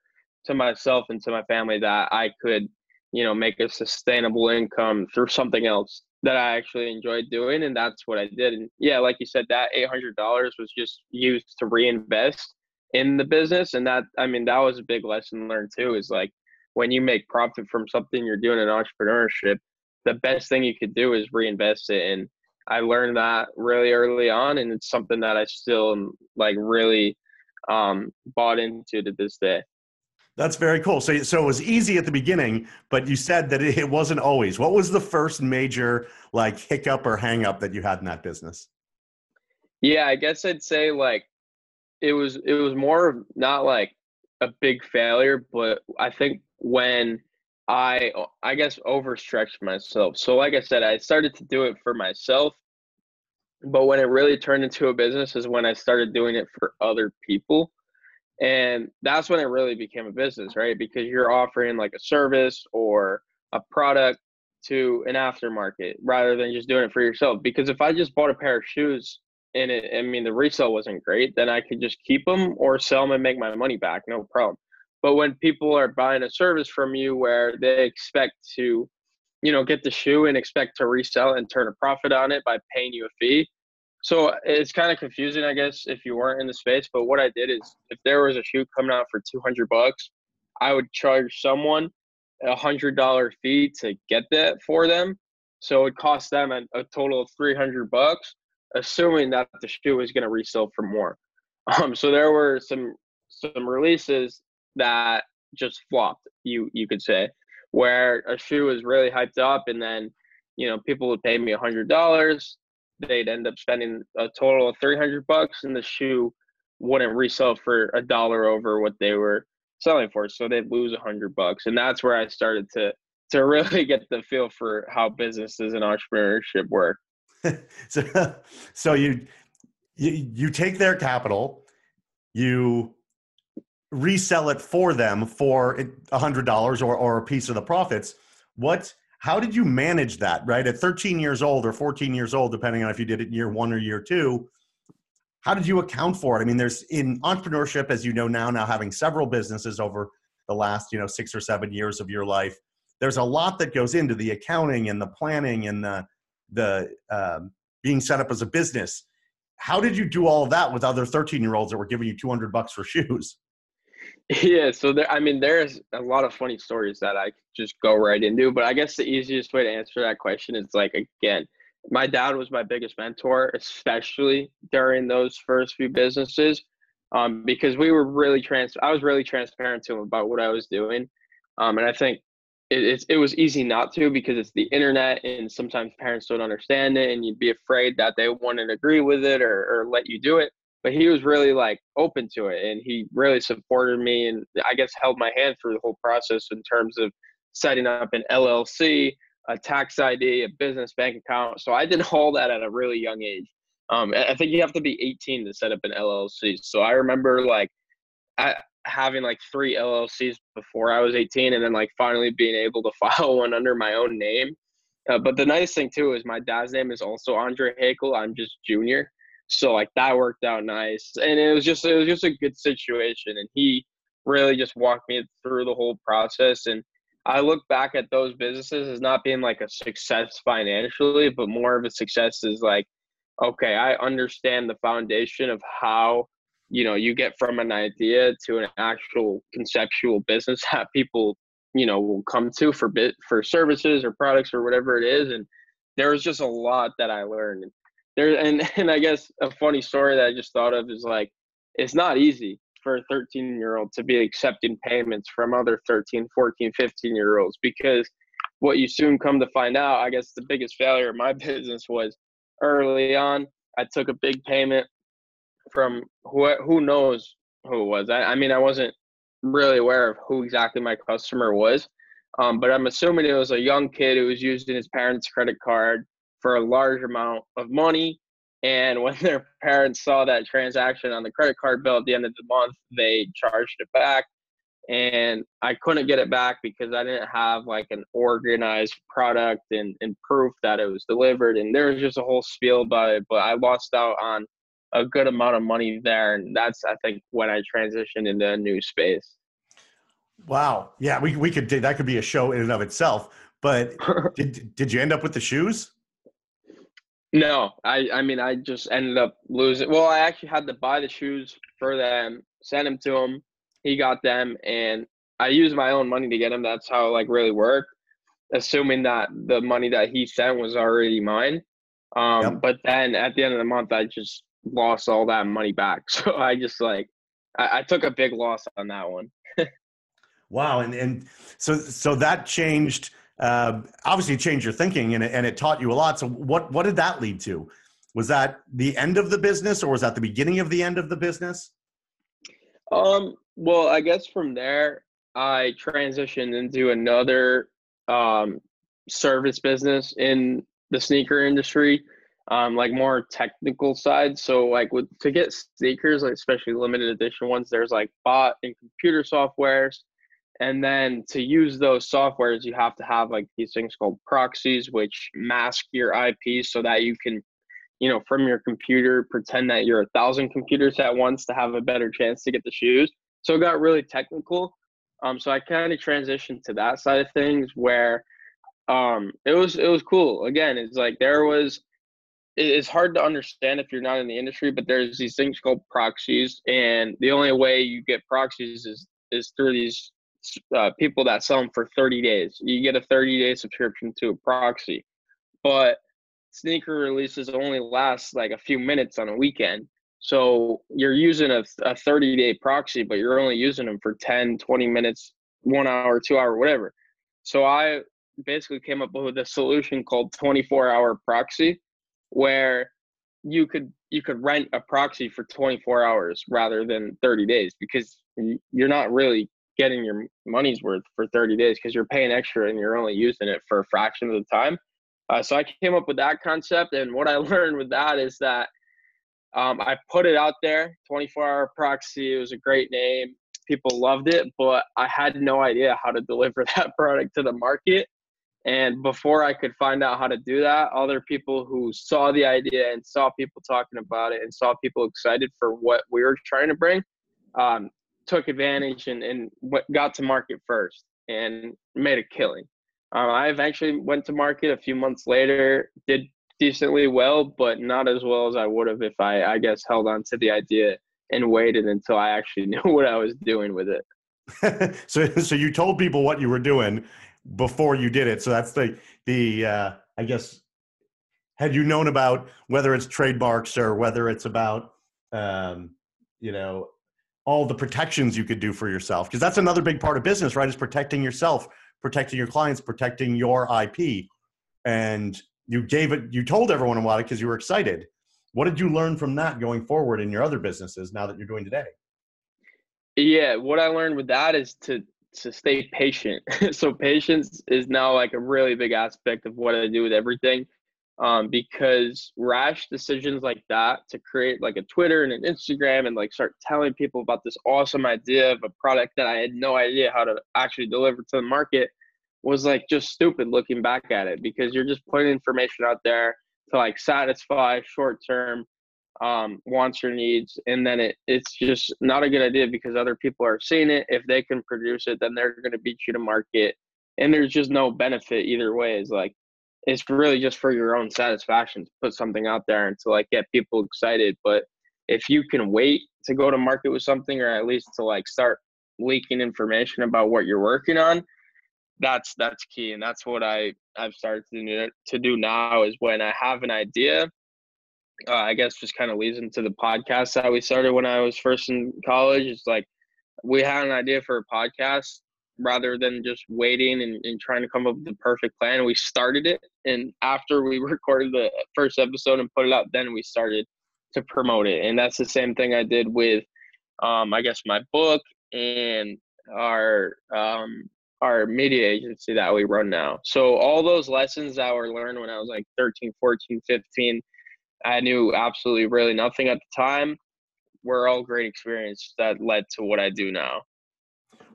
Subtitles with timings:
[0.46, 2.68] to myself and to my family that I could,
[3.12, 7.64] you know, make a sustainable income through something else that I actually enjoyed doing.
[7.64, 8.54] And that's what I did.
[8.54, 10.14] And yeah, like you said, that $800
[10.58, 12.54] was just used to reinvest
[12.92, 13.74] in the business.
[13.74, 16.30] And that, I mean, that was a big lesson learned too is like
[16.74, 19.58] when you make profit from something you're doing in entrepreneurship,
[20.04, 22.12] the best thing you could do is reinvest it.
[22.12, 22.28] And
[22.68, 24.58] I learned that really early on.
[24.58, 27.16] And it's something that I still am like really
[27.70, 29.62] um, bought into to this day.
[30.36, 31.00] That's very cool.
[31.00, 34.58] So, so it was easy at the beginning, but you said that it wasn't always.
[34.58, 38.22] What was the first major like hiccup or hang up that you had in that
[38.22, 38.68] business?
[39.82, 41.24] Yeah, I guess I'd say like
[42.00, 43.92] it was it was more not like
[44.40, 47.20] a big failure, but I think when
[47.68, 50.16] I I guess overstretched myself.
[50.16, 52.54] So like I said, I started to do it for myself,
[53.64, 56.74] but when it really turned into a business is when I started doing it for
[56.80, 57.70] other people.
[58.40, 60.76] And that's when it really became a business, right?
[60.76, 64.18] Because you're offering like a service or a product
[64.64, 67.42] to an aftermarket rather than just doing it for yourself.
[67.42, 69.20] Because if I just bought a pair of shoes
[69.54, 72.78] and it, I mean, the resale wasn't great, then I could just keep them or
[72.78, 74.56] sell them and make my money back, no problem.
[75.02, 78.88] But when people are buying a service from you where they expect to,
[79.42, 82.42] you know, get the shoe and expect to resell and turn a profit on it
[82.44, 83.48] by paying you a fee.
[84.02, 86.88] So it's kind of confusing, I guess, if you weren't in the space.
[86.92, 90.10] But what I did is, if there was a shoe coming out for 200 bucks,
[90.60, 91.90] I would charge someone
[92.44, 95.18] a hundred dollar fee to get that for them.
[95.60, 98.34] So it cost them a, a total of 300 bucks,
[98.74, 101.16] assuming that the shoe is going to resell for more.
[101.80, 102.96] Um, so there were some
[103.28, 104.42] some releases
[104.74, 105.22] that
[105.54, 107.28] just flopped, you you could say,
[107.72, 110.10] where a shoe was really hyped up, and then
[110.56, 112.56] you know people would pay me a hundred dollars,
[113.00, 116.32] they'd end up spending a total of three hundred bucks, and the shoe
[116.78, 119.46] wouldn't resell for a dollar over what they were
[119.80, 122.92] selling for, so they'd lose a hundred bucks, and that's where I started to
[123.32, 126.98] to really get the feel for how businesses and entrepreneurship work.
[127.88, 128.36] so,
[128.72, 129.26] so you,
[129.96, 131.64] you you take their capital,
[132.34, 132.94] you
[133.92, 135.78] resell it for them for
[136.10, 138.14] a hundred dollars or, or a piece of the profits.
[138.56, 140.66] What how did you manage that right?
[140.66, 143.34] At 13 years old or 14 years old depending on if you did it in
[143.34, 144.48] year one or year two
[145.42, 146.42] how did you account for it?
[146.42, 150.08] I mean there's in entrepreneurship as you know now now having several businesses over
[150.48, 152.56] the last you know six or seven years of your life
[153.00, 156.06] there's a lot that goes into the accounting and the planning and the
[156.52, 157.50] the um,
[157.82, 159.04] being set up as a business.
[159.56, 162.08] How did you do all of that with other 13 year olds that were giving
[162.08, 163.36] you 200 bucks for shoes
[164.28, 167.94] Yeah, so there, I mean, there's a lot of funny stories that I just go
[167.94, 171.46] right into, but I guess the easiest way to answer that question is like, again,
[171.90, 176.62] my dad was my biggest mentor, especially during those first few businesses,
[177.12, 178.74] um, because we were really trans.
[178.80, 181.10] I was really transparent to him about what I was doing,
[181.58, 182.20] um, and I think
[182.70, 186.40] it, it, it was easy not to because it's the internet, and sometimes parents don't
[186.40, 190.08] understand it, and you'd be afraid that they wouldn't agree with it or, or let
[190.08, 190.52] you do it
[190.82, 194.74] but he was really like open to it and he really supported me and I
[194.74, 197.12] guess held my hand through the whole process in terms of
[197.52, 199.12] setting up an LLC,
[199.48, 201.60] a tax ID, a business bank account.
[201.60, 203.48] So I did all that at a really young age.
[203.90, 206.58] Um, I think you have to be 18 to set up an LLC.
[206.62, 207.68] So I remember like
[208.38, 208.54] I,
[208.86, 212.90] having like three LLCs before I was 18 and then like finally being able to
[213.00, 214.56] file one under my own name.
[215.10, 218.16] Uh, but the nice thing too is my dad's name is also Andre Haykal.
[218.16, 219.10] I'm just junior.
[219.52, 222.56] So like that worked out nice, and it was just it was just a good
[222.58, 223.84] situation, and he
[224.24, 226.66] really just walked me through the whole process.
[226.66, 226.82] And
[227.26, 231.76] I look back at those businesses as not being like a success financially, but more
[231.76, 232.86] of a success is like,
[233.42, 236.26] okay, I understand the foundation of how
[236.70, 241.36] you know you get from an idea to an actual conceptual business that people
[241.74, 245.30] you know will come to for bit for services or products or whatever it is.
[245.30, 245.46] And
[245.96, 247.64] there was just a lot that i learned
[248.16, 251.30] there and and I guess a funny story that I just thought of is like
[251.74, 256.26] it's not easy for a 13 year old to be accepting payments from other 13,
[256.34, 258.08] 14, 15 year olds because
[258.58, 261.86] what you soon come to find out, I guess the biggest failure of my business
[261.88, 262.16] was
[262.62, 263.46] early on.
[263.78, 264.86] I took a big payment
[265.72, 268.10] from who who knows who it was.
[268.10, 268.94] I, I mean, I wasn't
[269.42, 271.88] really aware of who exactly my customer was,
[272.38, 275.56] um, but I'm assuming it was a young kid who was using his parents' credit
[275.64, 276.06] card
[276.42, 278.20] for a large amount of money.
[278.62, 282.26] And when their parents saw that transaction on the credit card bill at the end
[282.26, 284.26] of the month, they charged it back.
[284.88, 289.94] And I couldn't get it back because I didn't have like an organized product and,
[290.00, 291.56] and proof that it was delivered.
[291.56, 293.24] And there was just a whole spiel about it.
[293.30, 294.44] But I lost out on
[294.92, 296.34] a good amount of money there.
[296.34, 299.36] And that's, I think, when I transitioned into a new space.
[300.48, 300.90] Wow.
[300.98, 303.32] Yeah, we, we could, do that could be a show in and of itself.
[303.60, 303.94] But
[304.34, 305.92] did, did you end up with the shoes?
[307.32, 309.90] No, I I mean I just ended up losing.
[309.90, 313.42] Well, I actually had to buy the shoes for them, send them to him.
[313.82, 315.06] He got them, and
[315.38, 316.62] I used my own money to get them.
[316.62, 317.90] That's how it, like really worked.
[318.54, 321.62] Assuming that the money that he sent was already mine.
[322.14, 322.60] Um, yep.
[322.60, 326.02] But then at the end of the month, I just lost all that money back.
[326.10, 327.08] So I just like
[327.58, 329.30] I, I took a big loss on that one.
[330.50, 333.10] wow, and and so so that changed
[333.42, 336.18] uh, obviously changed your thinking and it, and it taught you a lot.
[336.18, 337.68] So what what did that lead to?
[338.14, 340.96] Was that the end of the business or was that the beginning of the end
[340.96, 341.72] of the business?
[342.92, 345.02] Um, well, I guess from there,
[345.34, 347.68] I transitioned into another
[348.06, 348.60] um,
[349.08, 352.04] service business in the sneaker industry,
[352.48, 354.38] um, like more technical side.
[354.38, 358.74] So like with to get sneakers, like especially limited edition ones, there's like bot and
[358.78, 359.96] computer softwares.
[360.62, 364.92] And then to use those softwares, you have to have like these things called proxies,
[364.92, 367.42] which mask your IP so that you can,
[367.98, 371.74] you know, from your computer, pretend that you're a thousand computers at once to have
[371.74, 373.10] a better chance to get the shoes.
[373.42, 374.72] So it got really technical.
[375.24, 378.24] Um, so I kind of transitioned to that side of things where
[378.86, 380.44] um, it was it was cool.
[380.44, 381.80] Again, it's like there was
[382.56, 385.80] it's hard to understand if you're not in the industry, but there's these things called
[385.90, 390.12] proxies, and the only way you get proxies is is through these
[390.76, 392.58] uh, people that sell them for 30 days.
[392.60, 395.04] You get a 30 day subscription to a proxy,
[395.62, 395.98] but
[396.50, 399.86] sneaker releases only last like a few minutes on a weekend.
[400.18, 404.58] So you're using a, a 30 day proxy, but you're only using them for 10,
[404.58, 405.32] 20 minutes,
[405.62, 406.92] one hour, two hour, whatever.
[407.42, 408.00] So I
[408.46, 411.80] basically came up with a solution called 24 hour proxy
[412.30, 412.90] where
[413.42, 418.18] you could you could rent a proxy for 24 hours rather than 30 days because
[418.72, 422.78] you're not really getting your money's worth for 30 days because you're paying extra and
[422.78, 424.78] you're only using it for a fraction of the time.
[425.28, 428.36] Uh, so i came up with that concept and what i learned with that is
[428.38, 428.68] that
[429.54, 433.34] um, i put it out there 24 hour proxy it was a great name
[433.66, 437.52] people loved it but i had no idea how to deliver that product to the
[437.52, 438.06] market.
[438.64, 442.44] And before I could find out how to do that, other people who saw the
[442.44, 446.36] idea and saw people talking about it and saw people excited for what we were
[446.46, 447.02] trying to bring
[447.58, 447.90] um,
[448.26, 449.50] took advantage and, and
[449.92, 452.64] got to market first and made a killing.
[453.12, 456.22] Um, I eventually went to market a few months later, did
[456.58, 460.08] decently well, but not as well as I would have if I, I guess, held
[460.08, 460.96] on to the idea
[461.30, 464.94] and waited until I actually knew what I was doing with it.
[465.06, 467.04] so, so you told people what you were doing,
[467.56, 468.42] before you did it.
[468.42, 470.60] So that's the the uh, I guess
[471.56, 474.94] had you known about whether it's trademarks or whether it's about
[475.32, 475.90] um,
[476.40, 476.88] you know
[477.44, 480.54] all the protections you could do for yourself because that's another big part of business
[480.54, 481.66] right is protecting yourself
[482.00, 484.26] protecting your clients protecting your ip
[484.84, 488.06] and you gave it you told everyone about it because you were excited
[488.52, 491.46] what did you learn from that going forward in your other businesses now that you're
[491.46, 491.84] doing today
[493.16, 495.02] yeah what i learned with that is to
[495.34, 496.42] to stay patient.
[496.72, 500.66] so patience is now like a really big aspect of what I do with everything.
[501.18, 506.16] Um, because rash decisions like that to create like a Twitter and an Instagram and
[506.16, 509.76] like start telling people about this awesome idea of a product that I had no
[509.76, 511.90] idea how to actually deliver to the market
[512.42, 516.34] was like just stupid looking back at it because you're just putting information out there
[516.70, 518.64] to like satisfy short term
[519.20, 523.14] um, wants or needs, and then it, it's just not a good idea because other
[523.14, 524.04] people are seeing it.
[524.08, 526.74] If they can produce it, then they're going to beat you to market,
[527.18, 528.98] and there's just no benefit either way.
[528.98, 529.34] Is like
[529.86, 533.28] it's really just for your own satisfaction to put something out there and to like
[533.30, 534.36] get people excited.
[534.44, 534.64] But
[535.08, 538.28] if you can wait to go to market with something, or at least to like
[538.28, 538.58] start
[538.98, 541.24] leaking information about what you're working on,
[542.00, 545.82] that's that's key, and that's what I I've started to do, to do now.
[545.82, 547.30] Is when I have an idea
[548.28, 551.20] uh, I guess just kind of leads into the podcast that we started when I
[551.20, 552.44] was first in college.
[552.44, 552.86] It's like
[553.42, 555.20] we had an idea for a podcast
[555.58, 558.84] rather than just waiting and, and trying to come up with the perfect plan.
[558.84, 563.12] We started it, and after we recorded the first episode and put it out, then
[563.12, 563.66] we started
[564.14, 564.84] to promote it.
[564.84, 566.44] And that's the same thing I did with,
[567.02, 569.16] um, I guess, my book and
[569.54, 570.88] our um,
[571.22, 573.20] our media agency that we run now.
[573.24, 577.22] So all those lessons that were learned when I was like 13, 14, 15
[577.84, 580.16] I knew absolutely really nothing at the time
[580.84, 583.62] were all great experiences that led to what I do now.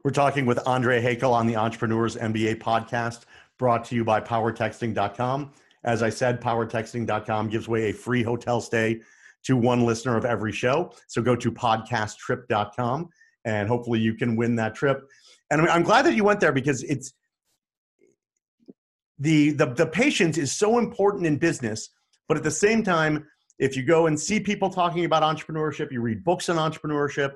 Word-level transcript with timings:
We're 0.08 0.14
talking 0.14 0.46
with 0.46 0.66
Andre 0.66 1.02
Haykal 1.02 1.34
on 1.34 1.48
the 1.48 1.58
Entrepreneurs 1.58 2.16
MBA 2.16 2.60
podcast, 2.60 3.26
brought 3.58 3.84
to 3.88 3.96
you 3.96 4.06
by 4.06 4.22
PowerTexting.com. 4.22 5.52
As 5.84 6.02
I 6.02 6.10
said, 6.10 6.40
PowerTexting.com 6.40 7.50
gives 7.50 7.68
away 7.68 7.90
a 7.90 7.94
free 7.94 8.24
hotel 8.24 8.62
stay 8.62 9.02
to 9.44 9.58
one 9.58 9.86
listener 9.86 10.16
of 10.16 10.24
every 10.24 10.54
show. 10.54 10.94
So 11.08 11.22
go 11.22 11.36
to 11.36 11.52
podcasttrip.com 11.52 13.10
and 13.44 13.68
hopefully 13.68 14.00
you 14.00 14.14
can 14.14 14.38
win 14.38 14.56
that 14.56 14.76
trip. 14.76 15.06
And 15.52 15.68
I'm 15.68 15.84
glad 15.84 16.06
that 16.06 16.16
you 16.16 16.24
went 16.24 16.40
there 16.40 16.54
because 16.54 16.84
it's 16.84 17.12
the 19.20 19.50
the, 19.50 19.66
the 19.66 19.88
patience 19.88 20.38
is 20.38 20.54
so 20.54 20.78
important 20.78 21.26
in 21.26 21.36
business 21.36 21.90
but 22.28 22.38
at 22.38 22.44
the 22.44 22.52
same 22.52 22.84
time, 22.84 23.26
if 23.60 23.76
you 23.76 23.84
go 23.84 24.08
and 24.08 24.20
see 24.20 24.40
people 24.40 24.70
talking 24.70 25.06
about 25.06 25.24
entrepreneurship, 25.24 25.92
you 25.92 26.02
read 26.02 26.24
books 26.24 26.50
on 26.50 26.58
entrepreneurship, 26.58 27.34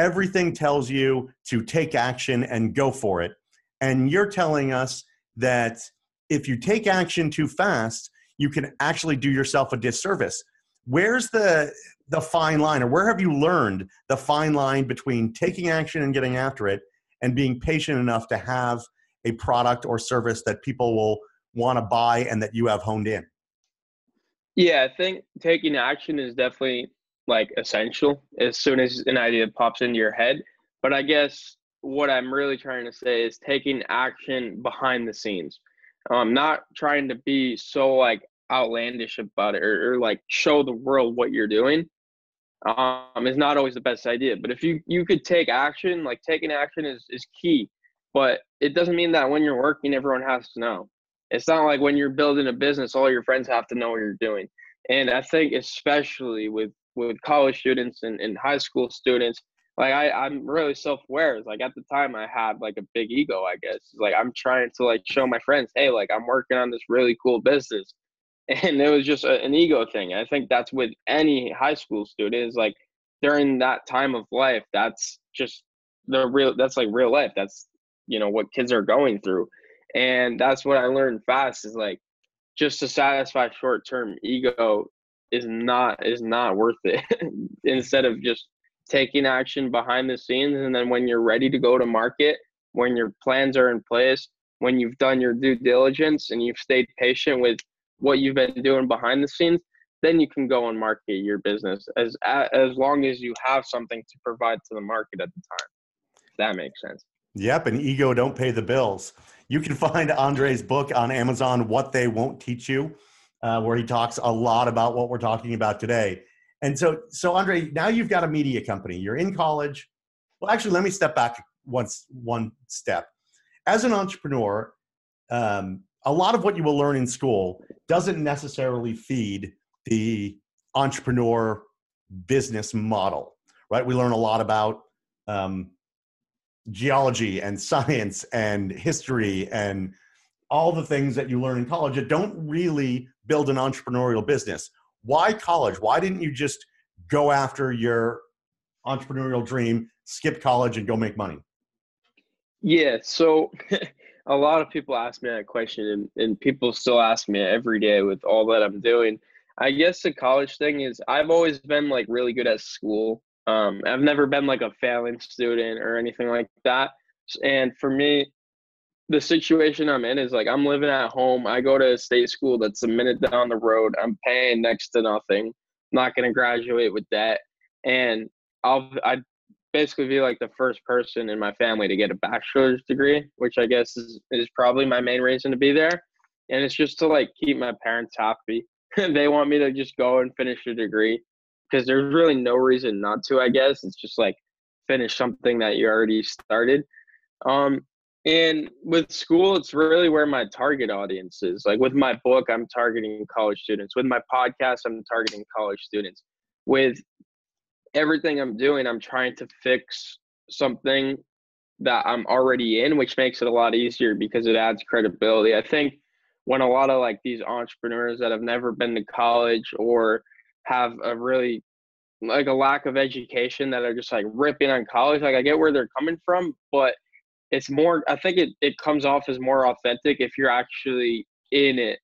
everything 0.00 0.54
tells 0.54 0.88
you 0.88 1.28
to 1.44 1.62
take 1.62 1.94
action 1.94 2.42
and 2.44 2.74
go 2.74 2.90
for 2.90 3.20
it. 3.20 3.32
And 3.82 4.10
you're 4.10 4.30
telling 4.30 4.72
us 4.72 5.04
that 5.36 5.78
if 6.30 6.48
you 6.48 6.56
take 6.56 6.86
action 6.86 7.30
too 7.30 7.46
fast, 7.46 8.10
you 8.38 8.48
can 8.48 8.72
actually 8.80 9.16
do 9.16 9.30
yourself 9.30 9.74
a 9.74 9.76
disservice. 9.76 10.42
Where's 10.86 11.28
the 11.30 11.72
the 12.08 12.20
fine 12.20 12.58
line 12.58 12.82
or 12.82 12.88
where 12.88 13.06
have 13.06 13.20
you 13.20 13.32
learned 13.32 13.88
the 14.08 14.16
fine 14.16 14.52
line 14.52 14.84
between 14.88 15.32
taking 15.32 15.68
action 15.68 16.02
and 16.02 16.12
getting 16.12 16.36
after 16.36 16.66
it 16.66 16.80
and 17.22 17.36
being 17.36 17.60
patient 17.60 18.00
enough 18.00 18.26
to 18.28 18.36
have 18.36 18.80
a 19.24 19.32
product 19.32 19.84
or 19.86 19.96
service 19.96 20.42
that 20.44 20.62
people 20.62 20.96
will 20.96 21.20
want 21.54 21.76
to 21.76 21.82
buy 21.82 22.20
and 22.20 22.42
that 22.42 22.50
you 22.52 22.66
have 22.66 22.80
honed 22.80 23.06
in? 23.06 23.24
Yeah, 24.56 24.88
I 24.90 24.96
think 24.96 25.24
taking 25.40 25.76
action 25.76 26.18
is 26.18 26.34
definitely 26.34 26.90
like 27.30 27.50
essential 27.56 28.22
as 28.38 28.58
soon 28.58 28.78
as 28.78 29.02
an 29.06 29.16
idea 29.16 29.48
pops 29.48 29.80
into 29.80 29.96
your 29.96 30.12
head. 30.12 30.42
But 30.82 30.92
I 30.92 31.00
guess 31.02 31.56
what 31.80 32.10
I'm 32.10 32.32
really 32.32 32.58
trying 32.58 32.84
to 32.84 32.92
say 32.92 33.24
is 33.24 33.38
taking 33.38 33.82
action 33.88 34.60
behind 34.60 35.08
the 35.08 35.14
scenes. 35.14 35.60
Um, 36.10 36.34
not 36.34 36.60
trying 36.76 37.08
to 37.08 37.14
be 37.14 37.56
so 37.56 37.94
like 37.94 38.22
outlandish 38.50 39.18
about 39.18 39.54
it 39.54 39.62
or, 39.62 39.92
or 39.92 39.98
like 39.98 40.20
show 40.26 40.62
the 40.62 40.72
world 40.72 41.16
what 41.16 41.30
you're 41.30 41.46
doing 41.46 41.88
um, 42.66 43.26
is 43.26 43.36
not 43.36 43.56
always 43.56 43.74
the 43.74 43.80
best 43.80 44.06
idea. 44.06 44.36
But 44.36 44.50
if 44.50 44.62
you 44.62 44.80
you 44.86 45.04
could 45.04 45.24
take 45.24 45.48
action, 45.48 46.04
like 46.04 46.20
taking 46.22 46.50
action 46.50 46.84
is 46.84 47.06
is 47.10 47.26
key. 47.40 47.70
But 48.12 48.40
it 48.60 48.74
doesn't 48.74 48.96
mean 48.96 49.12
that 49.12 49.30
when 49.30 49.42
you're 49.42 49.62
working, 49.62 49.94
everyone 49.94 50.22
has 50.22 50.50
to 50.52 50.60
know. 50.60 50.88
It's 51.30 51.46
not 51.46 51.64
like 51.64 51.80
when 51.80 51.96
you're 51.96 52.10
building 52.10 52.48
a 52.48 52.52
business, 52.52 52.96
all 52.96 53.10
your 53.10 53.22
friends 53.22 53.46
have 53.46 53.68
to 53.68 53.76
know 53.76 53.90
what 53.90 54.00
you're 54.00 54.16
doing. 54.20 54.48
And 54.88 55.10
I 55.10 55.22
think 55.22 55.52
especially 55.52 56.48
with 56.48 56.72
with 57.08 57.20
college 57.22 57.58
students 57.58 58.02
and, 58.02 58.20
and 58.20 58.36
high 58.38 58.58
school 58.58 58.90
students, 58.90 59.40
like 59.76 59.92
I, 59.92 60.10
I'm 60.10 60.46
really 60.46 60.74
self 60.74 61.00
aware. 61.08 61.40
Like 61.44 61.60
at 61.60 61.72
the 61.74 61.82
time 61.92 62.14
I 62.14 62.26
had 62.26 62.60
like 62.60 62.74
a 62.78 62.86
big 62.94 63.10
ego, 63.10 63.44
I 63.44 63.56
guess. 63.62 63.80
Like 63.98 64.14
I'm 64.18 64.32
trying 64.36 64.70
to 64.76 64.84
like 64.84 65.02
show 65.04 65.26
my 65.26 65.38
friends, 65.44 65.70
hey, 65.74 65.90
like 65.90 66.10
I'm 66.14 66.26
working 66.26 66.58
on 66.58 66.70
this 66.70 66.82
really 66.88 67.16
cool 67.22 67.40
business 67.40 67.94
and 68.62 68.80
it 68.80 68.90
was 68.90 69.06
just 69.06 69.24
a, 69.24 69.42
an 69.44 69.54
ego 69.54 69.86
thing. 69.86 70.14
I 70.14 70.24
think 70.24 70.48
that's 70.48 70.72
with 70.72 70.90
any 71.06 71.52
high 71.52 71.74
school 71.74 72.04
student 72.04 72.48
is 72.48 72.56
like 72.56 72.74
during 73.22 73.58
that 73.60 73.86
time 73.88 74.14
of 74.14 74.24
life, 74.32 74.64
that's 74.72 75.20
just 75.34 75.62
the 76.06 76.26
real. 76.26 76.56
That's 76.56 76.76
like 76.76 76.88
real 76.90 77.12
life. 77.12 77.32
That's 77.36 77.68
you 78.08 78.18
know 78.18 78.28
what 78.28 78.52
kids 78.52 78.72
are 78.72 78.82
going 78.82 79.20
through, 79.20 79.46
and 79.94 80.40
that's 80.40 80.64
what 80.64 80.78
I 80.78 80.86
learned 80.86 81.20
fast 81.26 81.64
is 81.64 81.76
like 81.76 82.00
just 82.58 82.80
to 82.80 82.88
satisfy 82.88 83.48
short 83.50 83.86
term 83.88 84.16
ego 84.24 84.86
is 85.32 85.44
not 85.46 86.04
is 86.06 86.22
not 86.22 86.56
worth 86.56 86.76
it. 86.84 87.04
Instead 87.64 88.04
of 88.04 88.22
just 88.22 88.46
taking 88.88 89.26
action 89.26 89.70
behind 89.70 90.10
the 90.10 90.18
scenes, 90.18 90.56
and 90.56 90.74
then 90.74 90.88
when 90.88 91.06
you're 91.06 91.22
ready 91.22 91.48
to 91.50 91.58
go 91.58 91.78
to 91.78 91.86
market, 91.86 92.36
when 92.72 92.96
your 92.96 93.12
plans 93.22 93.56
are 93.56 93.70
in 93.70 93.82
place, 93.88 94.28
when 94.58 94.78
you've 94.78 94.98
done 94.98 95.20
your 95.20 95.32
due 95.32 95.56
diligence 95.56 96.30
and 96.30 96.42
you've 96.42 96.58
stayed 96.58 96.86
patient 96.98 97.40
with 97.40 97.58
what 97.98 98.18
you've 98.18 98.34
been 98.34 98.62
doing 98.62 98.88
behind 98.88 99.22
the 99.22 99.28
scenes, 99.28 99.60
then 100.02 100.18
you 100.18 100.28
can 100.28 100.48
go 100.48 100.68
and 100.68 100.78
market 100.78 101.12
your 101.12 101.38
business 101.38 101.86
as 101.96 102.16
as 102.24 102.76
long 102.76 103.04
as 103.04 103.20
you 103.20 103.34
have 103.44 103.64
something 103.66 104.02
to 104.02 104.18
provide 104.24 104.58
to 104.68 104.74
the 104.74 104.80
market 104.80 105.20
at 105.20 105.28
the 105.34 105.42
time. 105.50 105.68
that 106.38 106.56
makes 106.56 106.80
sense. 106.80 107.04
Yep, 107.36 107.66
and 107.66 107.80
ego 107.80 108.12
don't 108.12 108.34
pay 108.34 108.50
the 108.50 108.62
bills. 108.62 109.12
You 109.48 109.60
can 109.60 109.74
find 109.86 110.10
Andre's 110.10 110.62
book 110.62 110.90
on 110.94 111.10
Amazon, 111.10 111.68
What 111.68 111.92
They 111.92 112.08
Won't 112.08 112.40
Teach 112.40 112.68
You, 112.68 112.94
uh, 113.42 113.60
where 113.60 113.76
he 113.76 113.84
talks 113.84 114.18
a 114.22 114.32
lot 114.32 114.68
about 114.68 114.94
what 114.94 115.08
we're 115.08 115.18
talking 115.18 115.54
about 115.54 115.80
today. 115.80 116.22
And 116.62 116.78
so, 116.78 117.00
so 117.08 117.34
Andre, 117.34 117.70
now 117.70 117.88
you've 117.88 118.08
got 118.08 118.24
a 118.24 118.28
media 118.28 118.64
company. 118.64 118.98
You're 118.98 119.16
in 119.16 119.34
college. 119.34 119.88
Well, 120.40 120.50
actually, 120.50 120.72
let 120.72 120.82
me 120.82 120.90
step 120.90 121.14
back 121.14 121.42
once 121.64 122.06
one 122.08 122.52
step. 122.66 123.08
As 123.66 123.84
an 123.84 123.92
entrepreneur, 123.92 124.72
um, 125.30 125.82
a 126.04 126.12
lot 126.12 126.34
of 126.34 126.44
what 126.44 126.56
you 126.56 126.62
will 126.62 126.76
learn 126.76 126.96
in 126.96 127.06
school 127.06 127.62
doesn't 127.88 128.22
necessarily 128.22 128.94
feed 128.94 129.52
the 129.86 130.38
entrepreneur 130.74 131.62
business 132.26 132.74
model, 132.74 133.36
right? 133.70 133.84
We 133.84 133.94
learn 133.94 134.12
a 134.12 134.16
lot 134.16 134.40
about 134.40 134.82
um, 135.26 135.70
geology 136.70 137.40
and 137.40 137.60
science 137.72 138.24
and 138.24 138.70
history 138.70 139.48
and 139.50 139.94
all 140.50 140.72
the 140.72 140.84
things 140.84 141.14
that 141.14 141.30
you 141.30 141.40
learn 141.40 141.58
in 141.58 141.66
college 141.66 141.94
that 141.94 142.08
don't 142.08 142.34
really 142.48 143.08
build 143.30 143.48
an 143.48 143.56
entrepreneurial 143.56 144.26
business. 144.26 144.70
Why 145.04 145.32
college? 145.32 145.80
Why 145.80 146.00
didn't 146.00 146.20
you 146.20 146.32
just 146.32 146.66
go 147.08 147.30
after 147.30 147.72
your 147.72 148.20
entrepreneurial 148.84 149.46
dream, 149.46 149.88
skip 150.04 150.42
college, 150.42 150.76
and 150.76 150.86
go 150.86 150.96
make 150.96 151.16
money? 151.16 151.38
Yeah, 152.60 152.96
so 153.02 153.52
a 154.26 154.34
lot 154.34 154.60
of 154.60 154.68
people 154.68 154.96
ask 154.96 155.22
me 155.22 155.30
that 155.30 155.46
question 155.46 155.86
and, 155.86 156.08
and 156.16 156.40
people 156.40 156.72
still 156.72 157.00
ask 157.00 157.28
me 157.28 157.40
every 157.40 157.80
day 157.80 158.02
with 158.02 158.22
all 158.24 158.46
that 158.46 158.62
i'm 158.62 158.80
doing 158.80 159.18
i 159.58 159.70
guess 159.70 160.02
the 160.02 160.12
college 160.12 160.56
thing 160.58 160.82
is 160.82 161.00
i've 161.08 161.30
always 161.30 161.58
been 161.58 161.88
like 161.88 162.06
really 162.08 162.32
good 162.32 162.46
at 162.46 162.60
school 162.60 163.22
um, 163.46 163.80
i've 163.86 164.00
never 164.00 164.26
been 164.26 164.46
like 164.46 164.60
a 164.60 164.70
failing 164.80 165.18
student 165.18 165.80
or 165.80 165.96
anything 165.96 166.28
like 166.28 166.48
that 166.64 166.90
and 167.42 167.72
for 167.78 167.90
me 167.90 168.30
the 169.10 169.20
situation 169.20 169.88
i'm 169.88 170.04
in 170.06 170.18
is 170.18 170.32
like 170.32 170.48
i'm 170.48 170.64
living 170.64 170.88
at 170.88 171.10
home 171.10 171.46
i 171.46 171.60
go 171.60 171.76
to 171.76 171.92
a 171.92 171.98
state 171.98 172.30
school 172.30 172.58
that's 172.58 172.82
a 172.84 172.88
minute 172.88 173.20
down 173.20 173.48
the 173.48 173.56
road 173.56 173.94
i'm 174.02 174.18
paying 174.24 174.62
next 174.62 174.88
to 174.90 175.02
nothing 175.02 175.46
I'm 175.46 175.52
not 175.92 176.14
going 176.14 176.28
to 176.28 176.32
graduate 176.32 176.92
with 176.92 177.04
that 177.10 177.40
and 177.84 178.30
i'll 178.64 178.90
i 179.04 179.18
basically 179.72 180.08
be 180.08 180.20
like 180.20 180.38
the 180.38 180.50
first 180.56 180.84
person 180.84 181.28
in 181.28 181.38
my 181.38 181.52
family 181.54 181.88
to 181.88 181.96
get 181.96 182.10
a 182.10 182.14
bachelor's 182.16 182.82
degree, 182.88 183.24
which 183.36 183.58
I 183.58 183.66
guess 183.66 183.96
is, 183.96 184.20
is 184.30 184.48
probably 184.54 184.86
my 184.86 185.00
main 185.00 185.20
reason 185.20 185.50
to 185.50 185.56
be 185.56 185.72
there. 185.72 186.02
And 186.48 186.64
it's 186.64 186.74
just 186.74 186.98
to 187.00 187.06
like 187.06 187.30
keep 187.42 187.56
my 187.56 187.72
parents 187.82 188.14
happy. 188.18 188.66
they 188.96 189.28
want 189.28 189.48
me 189.48 189.58
to 189.58 189.72
just 189.72 189.96
go 189.96 190.18
and 190.18 190.34
finish 190.36 190.66
a 190.66 190.74
degree 190.74 191.20
because 191.70 191.86
there's 191.86 192.12
really 192.12 192.34
no 192.34 192.56
reason 192.56 193.00
not 193.00 193.22
to, 193.28 193.40
I 193.40 193.48
guess. 193.48 193.84
It's 193.84 193.96
just 193.96 194.18
like 194.18 194.34
finish 194.88 195.16
something 195.16 195.58
that 195.60 195.76
you 195.76 195.86
already 195.86 196.22
started. 196.22 196.82
Um, 197.46 197.82
and 198.26 198.70
with 198.84 199.10
school, 199.10 199.56
it's 199.56 199.72
really 199.72 200.08
where 200.08 200.26
my 200.26 200.46
target 200.46 200.90
audience 200.90 201.42
is. 201.42 201.64
Like 201.64 201.80
with 201.80 201.94
my 201.94 202.18
book, 202.22 202.48
I'm 202.50 202.66
targeting 202.66 203.24
college 203.34 203.60
students. 203.62 203.96
With 203.96 204.06
my 204.06 204.20
podcast, 204.32 204.80
I'm 204.84 205.02
targeting 205.04 205.44
college 205.56 205.80
students. 205.80 206.22
With 206.66 206.98
everything 207.94 208.40
I'm 208.40 208.56
doing, 208.56 208.86
I'm 208.86 209.00
trying 209.00 209.36
to 209.36 209.48
fix 209.62 210.18
something 210.50 211.16
that 211.78 212.04
I'm 212.06 212.26
already 212.26 212.82
in, 212.82 212.98
which 212.98 213.16
makes 213.16 213.40
it 213.40 213.48
a 213.48 213.50
lot 213.50 213.74
easier 213.74 214.14
because 214.14 214.46
it 214.46 214.54
adds 214.54 214.82
credibility. 214.82 215.54
I 215.54 215.62
think 215.66 215.94
when 216.44 216.60
a 216.60 216.68
lot 216.68 216.90
of 216.90 217.00
like 217.00 217.20
these 217.24 217.40
entrepreneurs 217.40 218.18
that 218.18 218.32
have 218.32 218.42
never 218.42 218.70
been 218.70 218.94
to 218.96 219.04
college 219.04 219.72
or 219.78 220.22
have 220.64 220.92
a 221.02 221.16
really 221.16 221.62
like 222.20 222.48
a 222.48 222.52
lack 222.52 222.84
of 222.84 222.98
education 222.98 223.70
that 223.70 223.82
are 223.82 223.94
just 223.94 224.12
like 224.12 224.26
ripping 224.28 224.70
on 224.70 224.84
college, 224.92 225.22
like 225.22 225.34
I 225.34 225.40
get 225.40 225.58
where 225.58 225.72
they're 225.72 225.88
coming 225.98 226.20
from, 226.26 226.54
but 226.70 226.94
it's 227.50 227.70
more 227.70 228.04
I 228.08 228.16
think 228.16 228.38
it, 228.38 228.50
it 228.60 228.76
comes 228.78 229.04
off 229.04 229.28
as 229.28 229.38
more 229.40 229.68
authentic 229.68 230.18
if 230.20 230.38
you're 230.38 230.50
actually 230.50 231.26
in 231.50 231.78
it, 231.78 231.98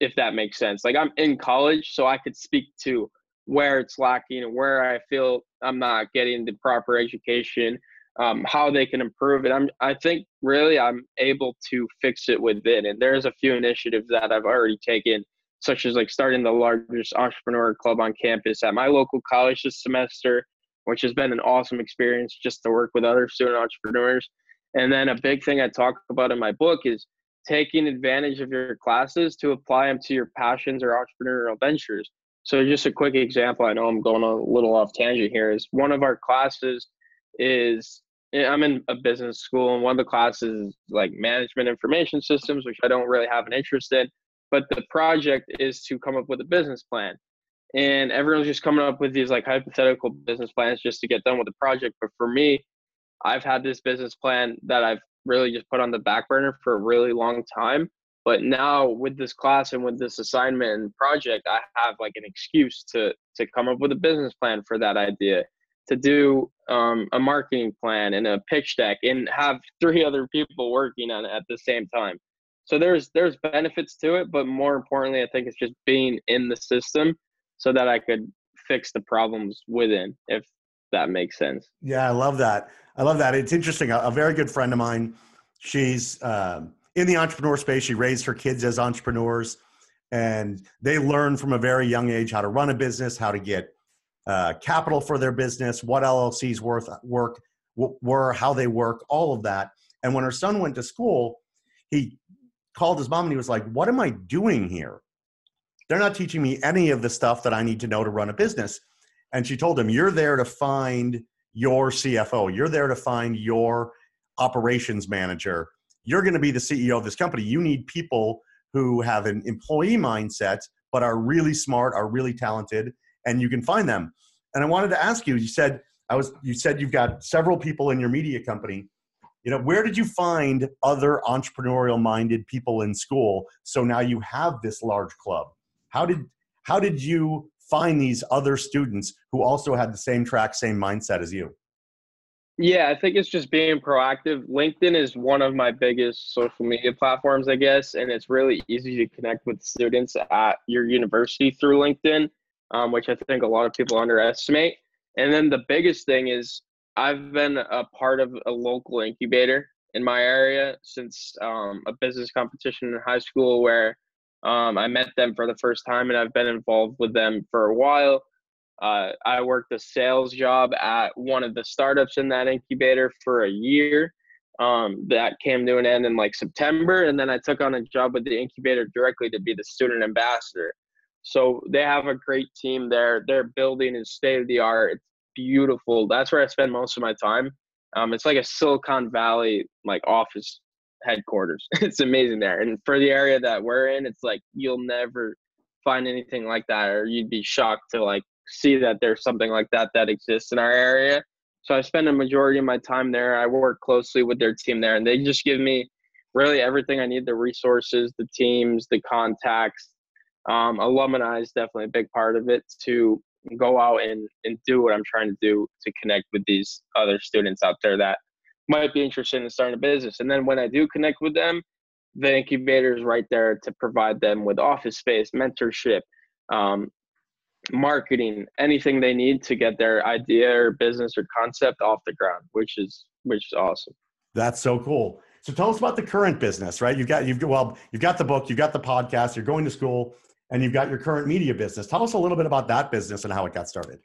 if 0.00 0.14
that 0.16 0.34
makes 0.34 0.58
sense. 0.58 0.84
Like 0.84 0.96
I'm 0.96 1.12
in 1.16 1.36
college, 1.36 1.94
so 1.94 2.06
I 2.06 2.18
could 2.18 2.36
speak 2.36 2.66
to 2.84 3.10
where 3.46 3.78
it's 3.78 3.98
lacking 3.98 4.42
and 4.42 4.54
where 4.54 4.84
I 4.84 4.98
feel 5.08 5.40
I'm 5.62 5.78
not 5.78 6.12
getting 6.12 6.44
the 6.44 6.52
proper 6.52 6.98
education, 6.98 7.78
um, 8.18 8.44
how 8.46 8.70
they 8.70 8.86
can 8.86 9.00
improve 9.00 9.44
it. 9.44 9.52
I'm, 9.52 9.70
I 9.80 9.94
think 9.94 10.26
really 10.42 10.78
I'm 10.78 11.04
able 11.18 11.56
to 11.70 11.86
fix 12.02 12.28
it 12.28 12.40
within. 12.40 12.86
And 12.86 13.00
there's 13.00 13.24
a 13.24 13.32
few 13.32 13.54
initiatives 13.54 14.08
that 14.08 14.32
I've 14.32 14.44
already 14.44 14.78
taken, 14.84 15.24
such 15.60 15.86
as 15.86 15.94
like 15.94 16.10
starting 16.10 16.42
the 16.42 16.50
largest 16.50 17.14
entrepreneur 17.14 17.74
club 17.74 18.00
on 18.00 18.14
campus 18.20 18.62
at 18.64 18.74
my 18.74 18.88
local 18.88 19.20
college 19.28 19.62
this 19.62 19.82
semester, 19.82 20.44
which 20.84 21.02
has 21.02 21.12
been 21.12 21.32
an 21.32 21.40
awesome 21.40 21.78
experience 21.78 22.36
just 22.42 22.62
to 22.64 22.70
work 22.70 22.90
with 22.94 23.04
other 23.04 23.28
student 23.28 23.56
entrepreneurs. 23.56 24.28
And 24.76 24.92
then 24.92 25.08
a 25.08 25.20
big 25.20 25.42
thing 25.42 25.60
I 25.60 25.68
talk 25.68 25.94
about 26.10 26.30
in 26.30 26.38
my 26.38 26.52
book 26.52 26.80
is 26.84 27.06
taking 27.48 27.88
advantage 27.88 28.40
of 28.40 28.50
your 28.50 28.76
classes 28.76 29.34
to 29.36 29.52
apply 29.52 29.86
them 29.86 29.98
to 30.04 30.14
your 30.14 30.30
passions 30.36 30.82
or 30.82 30.90
entrepreneurial 30.90 31.58
ventures. 31.58 32.10
So 32.42 32.62
just 32.62 32.86
a 32.86 32.92
quick 32.92 33.14
example, 33.14 33.66
I 33.66 33.72
know 33.72 33.88
I'm 33.88 34.02
going 34.02 34.22
a 34.22 34.34
little 34.34 34.74
off 34.74 34.92
tangent 34.92 35.32
here, 35.32 35.50
is 35.50 35.66
one 35.70 35.92
of 35.92 36.02
our 36.02 36.16
classes 36.16 36.86
is 37.38 38.02
eh, 38.34 38.46
I'm 38.46 38.62
in 38.62 38.84
a 38.88 38.94
business 38.94 39.40
school 39.40 39.74
and 39.74 39.82
one 39.82 39.98
of 39.98 40.04
the 40.04 40.08
classes 40.08 40.68
is 40.68 40.76
like 40.90 41.10
management 41.14 41.68
information 41.68 42.20
systems, 42.20 42.66
which 42.66 42.78
I 42.84 42.88
don't 42.88 43.08
really 43.08 43.26
have 43.30 43.46
an 43.46 43.54
interest 43.54 43.92
in. 43.92 44.08
But 44.50 44.64
the 44.70 44.82
project 44.90 45.46
is 45.58 45.82
to 45.84 45.98
come 45.98 46.16
up 46.16 46.28
with 46.28 46.40
a 46.40 46.44
business 46.44 46.82
plan. 46.82 47.14
And 47.74 48.12
everyone's 48.12 48.46
just 48.46 48.62
coming 48.62 48.84
up 48.84 49.00
with 49.00 49.12
these 49.12 49.30
like 49.30 49.44
hypothetical 49.44 50.10
business 50.10 50.52
plans 50.52 50.80
just 50.80 51.00
to 51.00 51.08
get 51.08 51.24
done 51.24 51.38
with 51.38 51.46
the 51.46 51.54
project. 51.60 51.96
But 52.00 52.10
for 52.16 52.28
me, 52.28 52.62
I've 53.24 53.44
had 53.44 53.62
this 53.62 53.80
business 53.80 54.14
plan 54.14 54.56
that 54.66 54.84
I've 54.84 54.98
really 55.24 55.52
just 55.52 55.68
put 55.68 55.80
on 55.80 55.90
the 55.90 55.98
back 55.98 56.28
burner 56.28 56.58
for 56.62 56.74
a 56.74 56.80
really 56.80 57.12
long 57.12 57.42
time. 57.54 57.90
But 58.24 58.42
now 58.42 58.88
with 58.88 59.16
this 59.16 59.32
class 59.32 59.72
and 59.72 59.84
with 59.84 59.98
this 59.98 60.18
assignment 60.18 60.82
and 60.82 60.96
project, 60.96 61.46
I 61.46 61.60
have 61.76 61.94
like 62.00 62.12
an 62.16 62.24
excuse 62.24 62.84
to 62.92 63.14
to 63.36 63.46
come 63.54 63.68
up 63.68 63.78
with 63.78 63.92
a 63.92 63.96
business 63.96 64.34
plan 64.34 64.62
for 64.66 64.78
that 64.78 64.96
idea, 64.96 65.44
to 65.88 65.96
do 65.96 66.50
um, 66.68 67.06
a 67.12 67.20
marketing 67.20 67.72
plan 67.80 68.14
and 68.14 68.26
a 68.26 68.42
pitch 68.50 68.76
deck, 68.76 68.98
and 69.04 69.28
have 69.32 69.60
three 69.80 70.04
other 70.04 70.26
people 70.28 70.72
working 70.72 71.10
on 71.10 71.24
it 71.24 71.30
at 71.30 71.44
the 71.48 71.58
same 71.58 71.86
time. 71.94 72.18
So 72.64 72.80
there's 72.80 73.10
there's 73.14 73.36
benefits 73.36 73.96
to 73.98 74.16
it, 74.16 74.32
but 74.32 74.48
more 74.48 74.74
importantly, 74.74 75.22
I 75.22 75.28
think 75.30 75.46
it's 75.46 75.58
just 75.58 75.74
being 75.84 76.18
in 76.26 76.48
the 76.48 76.56
system 76.56 77.14
so 77.58 77.72
that 77.72 77.86
I 77.86 78.00
could 78.00 78.30
fix 78.66 78.90
the 78.90 79.00
problems 79.02 79.62
within, 79.68 80.16
if 80.26 80.44
that 80.92 81.10
makes 81.10 81.38
sense. 81.38 81.68
Yeah, 81.82 82.06
I 82.06 82.12
love 82.12 82.38
that. 82.38 82.68
I 82.96 83.02
love 83.02 83.18
that. 83.18 83.34
It's 83.34 83.52
interesting. 83.52 83.90
A, 83.90 83.98
a 83.98 84.10
very 84.10 84.34
good 84.34 84.50
friend 84.50 84.72
of 84.72 84.78
mine, 84.78 85.14
she's 85.58 86.22
um, 86.22 86.72
in 86.94 87.06
the 87.06 87.16
entrepreneur 87.16 87.56
space. 87.56 87.82
She 87.82 87.94
raised 87.94 88.24
her 88.24 88.34
kids 88.34 88.64
as 88.64 88.78
entrepreneurs, 88.78 89.58
and 90.12 90.62
they 90.80 90.98
learn 90.98 91.36
from 91.36 91.52
a 91.52 91.58
very 91.58 91.86
young 91.86 92.10
age 92.10 92.30
how 92.30 92.40
to 92.40 92.48
run 92.48 92.70
a 92.70 92.74
business, 92.74 93.16
how 93.16 93.32
to 93.32 93.38
get 93.38 93.74
uh, 94.26 94.54
capital 94.60 95.00
for 95.00 95.18
their 95.18 95.32
business, 95.32 95.84
what 95.84 96.02
LLCs 96.02 96.60
worth 96.60 96.88
work, 97.02 97.40
were, 97.76 98.32
how 98.32 98.54
they 98.54 98.66
work, 98.66 99.04
all 99.08 99.34
of 99.34 99.42
that. 99.42 99.70
And 100.02 100.14
when 100.14 100.24
her 100.24 100.30
son 100.30 100.60
went 100.60 100.74
to 100.76 100.82
school, 100.82 101.40
he 101.90 102.18
called 102.74 102.98
his 102.98 103.08
mom 103.08 103.26
and 103.26 103.32
he 103.32 103.36
was 103.36 103.48
like, 103.48 103.64
What 103.70 103.88
am 103.88 104.00
I 104.00 104.10
doing 104.10 104.68
here? 104.68 105.00
They're 105.88 105.98
not 105.98 106.14
teaching 106.14 106.42
me 106.42 106.58
any 106.62 106.90
of 106.90 107.02
the 107.02 107.10
stuff 107.10 107.42
that 107.44 107.54
I 107.54 107.62
need 107.62 107.80
to 107.80 107.86
know 107.86 108.02
to 108.02 108.10
run 108.10 108.28
a 108.28 108.32
business. 108.32 108.80
And 109.32 109.46
she 109.46 109.56
told 109.56 109.78
him, 109.78 109.88
You're 109.88 110.10
there 110.10 110.36
to 110.36 110.44
find 110.44 111.22
your 111.52 111.90
CFO, 111.90 112.54
you're 112.54 112.68
there 112.68 112.88
to 112.88 112.96
find 112.96 113.36
your 113.36 113.92
operations 114.38 115.08
manager. 115.08 115.68
You're 116.04 116.22
going 116.22 116.34
to 116.34 116.40
be 116.40 116.50
the 116.50 116.60
CEO 116.60 116.96
of 116.96 117.04
this 117.04 117.16
company. 117.16 117.42
You 117.42 117.60
need 117.60 117.86
people 117.86 118.40
who 118.72 119.00
have 119.00 119.26
an 119.26 119.42
employee 119.44 119.96
mindset, 119.96 120.58
but 120.92 121.02
are 121.02 121.18
really 121.18 121.54
smart, 121.54 121.94
are 121.94 122.08
really 122.08 122.34
talented, 122.34 122.92
and 123.24 123.40
you 123.40 123.48
can 123.48 123.62
find 123.62 123.88
them. 123.88 124.12
And 124.54 124.62
I 124.62 124.66
wanted 124.66 124.88
to 124.90 125.02
ask 125.02 125.26
you, 125.26 125.36
you 125.36 125.48
said, 125.48 125.80
I 126.08 126.14
was, 126.14 126.32
you 126.42 126.54
said 126.54 126.80
you've 126.80 126.92
got 126.92 127.24
several 127.24 127.56
people 127.56 127.90
in 127.90 127.98
your 127.98 128.08
media 128.08 128.44
company 128.44 128.88
you 129.46 129.52
know 129.52 129.58
where 129.58 129.82
did 129.84 129.96
you 129.96 130.04
find 130.04 130.68
other 130.82 131.22
entrepreneurial 131.24 132.02
minded 132.02 132.46
people 132.48 132.82
in 132.82 132.92
school 132.94 133.46
so 133.62 133.84
now 133.84 134.00
you 134.00 134.20
have 134.20 134.54
this 134.62 134.82
large 134.82 135.16
club 135.18 135.46
how 135.90 136.04
did 136.04 136.18
how 136.64 136.78
did 136.80 137.02
you 137.02 137.48
find 137.70 138.00
these 138.00 138.22
other 138.30 138.56
students 138.56 139.14
who 139.32 139.42
also 139.42 139.74
had 139.74 139.92
the 139.92 139.98
same 139.98 140.24
track 140.24 140.54
same 140.54 140.76
mindset 140.76 141.20
as 141.20 141.32
you? 141.32 141.54
Yeah 142.58 142.88
i 142.88 142.98
think 142.98 143.16
it's 143.16 143.28
just 143.28 143.50
being 143.50 143.80
proactive. 143.80 144.48
Linkedin 144.48 144.94
is 144.94 145.16
one 145.16 145.42
of 145.42 145.54
my 145.54 145.70
biggest 145.70 146.32
social 146.32 146.64
media 146.64 146.92
platforms 146.92 147.48
i 147.48 147.56
guess 147.56 147.94
and 147.94 148.10
it's 148.10 148.30
really 148.30 148.62
easy 148.68 148.96
to 148.96 149.08
connect 149.08 149.46
with 149.46 149.62
students 149.62 150.16
at 150.30 150.56
your 150.66 150.86
university 150.86 151.50
through 151.50 151.78
linkedin 151.78 152.30
um, 152.72 152.92
which 152.92 153.08
i 153.08 153.14
think 153.26 153.42
a 153.42 153.46
lot 153.46 153.66
of 153.66 153.72
people 153.72 153.98
underestimate. 153.98 154.76
And 155.16 155.32
then 155.32 155.48
the 155.48 155.64
biggest 155.68 156.06
thing 156.06 156.28
is 156.28 156.62
I've 156.96 157.32
been 157.32 157.58
a 157.58 157.84
part 157.84 158.20
of 158.20 158.36
a 158.46 158.50
local 158.50 159.00
incubator 159.00 159.68
in 159.94 160.04
my 160.04 160.22
area 160.22 160.76
since 160.82 161.34
um, 161.40 161.82
a 161.86 161.92
business 162.00 162.30
competition 162.30 162.88
in 162.88 163.00
high 163.04 163.18
school 163.18 163.62
where 163.62 163.96
um, 164.46 164.78
I 164.78 164.86
met 164.86 165.08
them 165.16 165.34
for 165.34 165.46
the 165.46 165.56
first 165.60 165.84
time 165.84 166.08
and 166.08 166.16
I've 166.16 166.32
been 166.32 166.46
involved 166.46 166.96
with 167.00 167.12
them 167.12 167.46
for 167.50 167.66
a 167.66 167.74
while. 167.74 168.22
Uh, 168.80 169.10
I 169.24 169.40
worked 169.40 169.72
a 169.72 169.78
sales 169.78 170.32
job 170.32 170.70
at 170.80 171.08
one 171.16 171.42
of 171.42 171.54
the 171.54 171.64
startups 171.64 172.16
in 172.16 172.28
that 172.28 172.46
incubator 172.46 173.10
for 173.24 173.44
a 173.44 173.50
year. 173.50 174.14
Um, 174.58 175.04
that 175.08 175.34
came 175.44 175.66
to 175.66 175.76
an 175.76 175.84
end 175.84 176.06
in 176.06 176.16
like 176.16 176.34
September, 176.34 177.04
and 177.04 177.20
then 177.20 177.28
I 177.28 177.38
took 177.44 177.60
on 177.60 177.74
a 177.74 177.82
job 177.82 178.14
with 178.14 178.24
the 178.24 178.40
incubator 178.40 178.88
directly 178.94 179.28
to 179.30 179.40
be 179.40 179.52
the 179.52 179.64
student 179.64 180.02
ambassador. 180.02 180.72
So 181.22 181.60
they 181.68 181.82
have 181.82 182.06
a 182.06 182.14
great 182.14 182.46
team 182.56 182.88
there. 182.88 183.22
Their 183.26 183.44
building 183.44 183.94
is 183.94 184.12
state 184.12 184.40
of 184.40 184.46
the 184.46 184.60
art. 184.60 184.92
It's 184.92 185.04
beautiful. 185.34 186.06
That's 186.08 186.32
where 186.32 186.42
I 186.42 186.46
spend 186.46 186.72
most 186.72 186.96
of 186.96 187.02
my 187.02 187.14
time. 187.22 187.50
Um, 187.96 188.14
it's 188.14 188.24
like 188.24 188.38
a 188.38 188.44
Silicon 188.44 189.10
Valley 189.10 189.68
like 189.84 190.02
office 190.06 190.60
headquarters. 191.02 191.66
it's 191.80 192.00
amazing 192.00 192.40
there. 192.40 192.60
And 192.60 192.78
for 192.84 192.98
the 192.98 193.10
area 193.10 193.40
that 193.40 193.62
we're 193.62 193.88
in, 193.88 194.06
it's 194.06 194.22
like 194.22 194.40
you'll 194.54 194.84
never 194.84 195.36
find 195.84 196.06
anything 196.06 196.44
like 196.44 196.64
that, 196.68 196.88
or 196.88 197.06
you'd 197.06 197.30
be 197.30 197.42
shocked 197.42 197.84
to 197.94 198.02
like 198.02 198.22
see 198.48 198.76
that 198.76 198.98
there's 199.00 199.22
something 199.22 199.50
like 199.50 199.68
that 199.72 199.90
that 199.94 200.08
exists 200.08 200.52
in 200.52 200.58
our 200.58 200.72
area. 200.72 201.22
So 201.62 201.74
I 201.74 201.80
spend 201.80 202.08
a 202.08 202.12
majority 202.12 202.58
of 202.58 202.64
my 202.64 202.78
time 202.78 203.10
there. 203.10 203.36
I 203.36 203.46
work 203.46 203.80
closely 203.80 204.22
with 204.22 204.38
their 204.38 204.54
team 204.54 204.80
there, 204.80 204.96
and 204.96 205.06
they 205.06 205.22
just 205.22 205.44
give 205.44 205.60
me 205.60 205.88
really 206.34 206.60
everything 206.60 207.00
I 207.00 207.06
need: 207.06 207.26
the 207.26 207.34
resources, 207.34 208.12
the 208.18 208.28
teams, 208.34 208.86
the 208.90 209.00
contacts. 209.02 209.90
Um, 210.48 210.78
alumni 210.78 211.40
is 211.40 211.50
definitely 211.50 211.86
a 211.86 211.88
big 211.88 212.08
part 212.12 212.36
of 212.36 212.48
it 212.48 212.62
to 212.84 213.20
go 213.58 213.80
out 213.80 214.02
and, 214.02 214.28
and 214.44 214.58
do 214.66 214.82
what 214.82 214.92
I'm 214.92 215.02
trying 215.04 215.28
to 215.28 215.36
do 215.40 215.66
to 215.84 215.92
connect 216.00 216.26
with 216.32 216.42
these 216.46 216.82
other 216.96 217.18
students 217.20 217.62
out 217.62 217.76
there 217.82 217.96
that 217.96 218.18
might 218.68 218.92
be 218.92 219.04
interested 219.04 219.42
in 219.42 219.50
starting 219.50 219.74
a 219.74 219.78
business. 219.78 220.20
And 220.20 220.30
then 220.30 220.44
when 220.44 220.58
I 220.58 220.68
do 220.68 220.86
connect 220.88 221.18
with 221.20 221.34
them, 221.34 221.62
the 222.14 222.36
incubator 222.36 222.96
is 222.96 223.04
right 223.04 223.26
there 223.30 223.58
to 223.62 223.72
provide 223.78 224.20
them 224.20 224.44
with 224.44 224.58
office 224.58 224.98
space, 224.98 225.30
mentorship, 225.32 226.00
um, 226.52 226.88
marketing, 227.72 228.46
anything 228.58 229.00
they 229.00 229.14
need 229.14 229.42
to 229.42 229.54
get 229.54 229.78
their 229.78 230.04
idea 230.06 230.50
or 230.50 230.72
business 230.72 231.12
or 231.16 231.26
concept 231.36 231.80
off 231.82 232.00
the 232.06 232.12
ground, 232.14 232.44
which 232.52 232.78
is 232.78 233.04
which 233.24 233.44
is 233.52 233.56
awesome. 233.56 233.94
That's 234.34 234.60
so 234.60 234.78
cool. 234.78 235.20
So 235.42 235.52
tell 235.52 235.70
us 235.70 235.78
about 235.78 235.96
the 235.96 236.02
current 236.02 236.40
business, 236.40 236.80
right? 236.80 236.96
You've 236.96 237.08
got 237.08 237.26
you've 237.26 237.42
well, 237.42 237.76
you've 237.92 238.02
got 238.02 238.18
the 238.18 238.24
book, 238.24 238.48
you've 238.48 238.58
got 238.58 238.72
the 238.72 238.80
podcast, 238.80 239.36
you're 239.36 239.44
going 239.44 239.64
to 239.64 239.70
school 239.70 240.14
and 240.50 240.62
you've 240.62 240.72
got 240.72 240.88
your 240.88 240.98
current 240.98 241.26
media 241.26 241.54
business. 241.54 241.86
Tell 241.86 242.02
us 242.02 242.12
a 242.12 242.18
little 242.18 242.36
bit 242.36 242.46
about 242.46 242.68
that 242.68 242.90
business 242.90 243.24
and 243.24 243.32
how 243.32 243.46
it 243.46 243.52
got 243.52 243.68
started. 243.68 244.00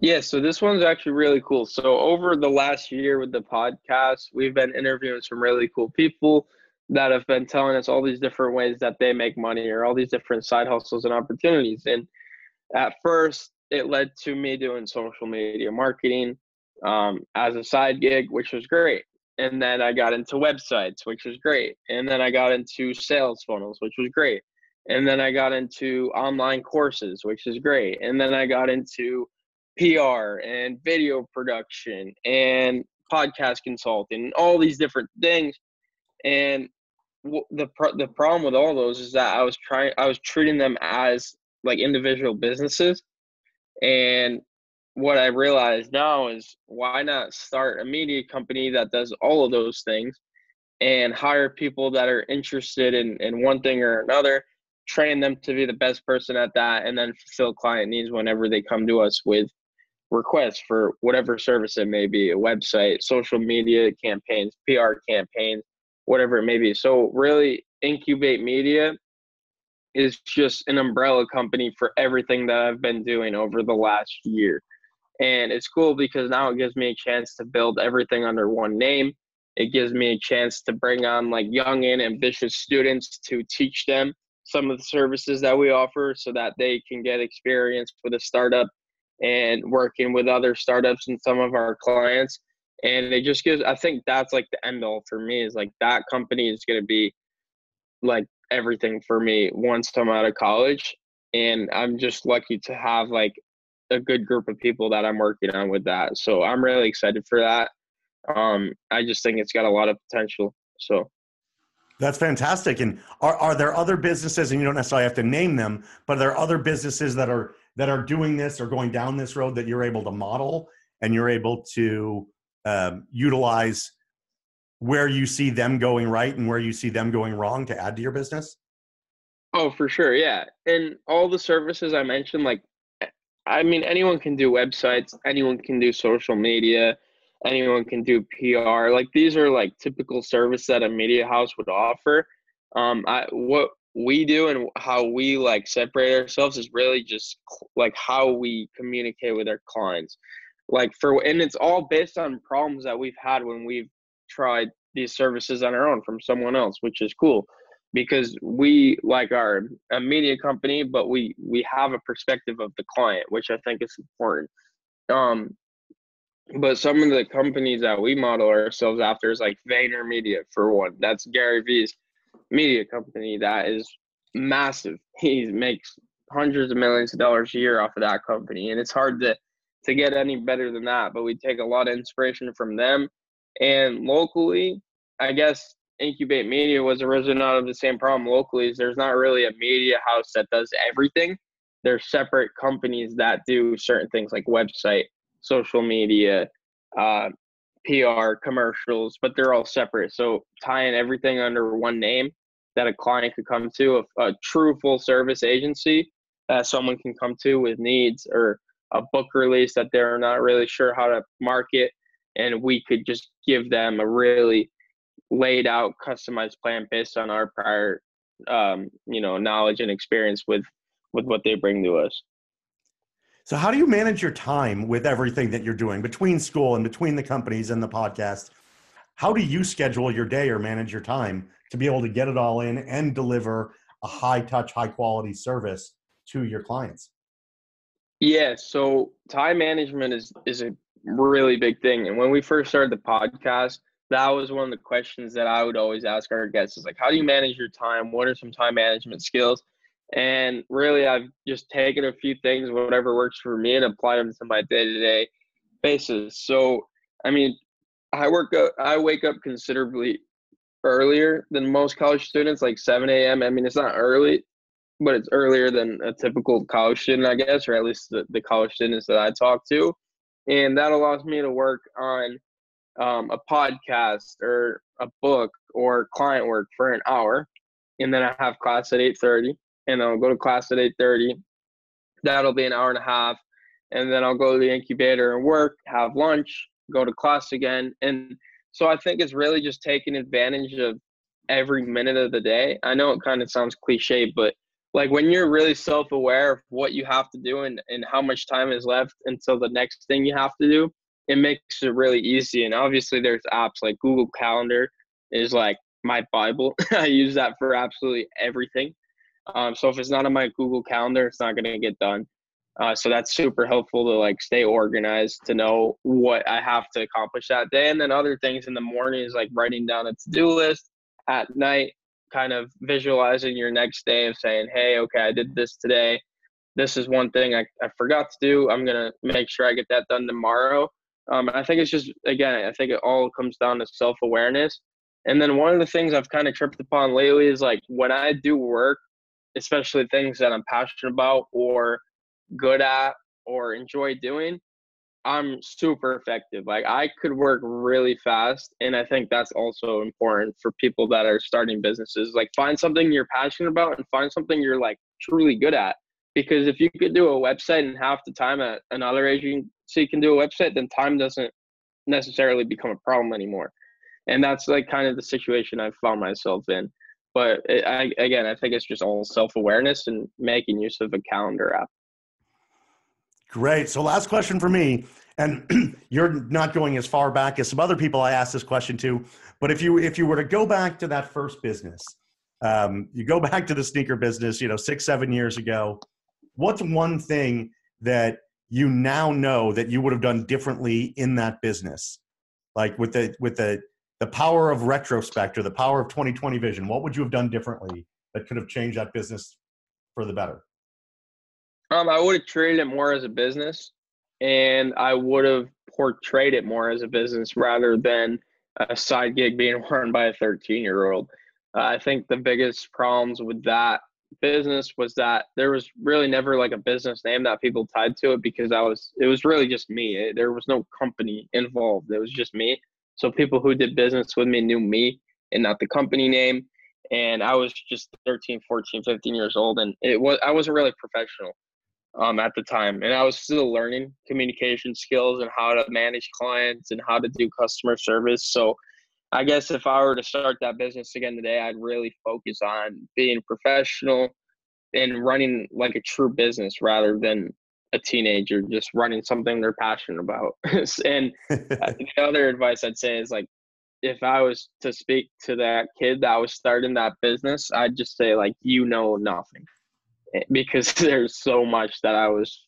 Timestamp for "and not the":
425.52-425.86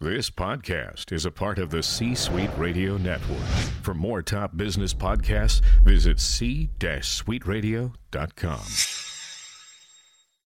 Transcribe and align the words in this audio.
This 0.00 0.30
podcast 0.30 1.10
is 1.10 1.26
a 1.26 1.32
part 1.32 1.58
of 1.58 1.70
the 1.70 1.82
C 1.82 2.14
Suite 2.14 2.56
Radio 2.56 2.98
Network. 2.98 3.42
For 3.82 3.94
more 3.94 4.22
top 4.22 4.56
business 4.56 4.94
podcasts, 4.94 5.60
visit 5.82 6.20
c-suiteradio.com. 6.20 9.07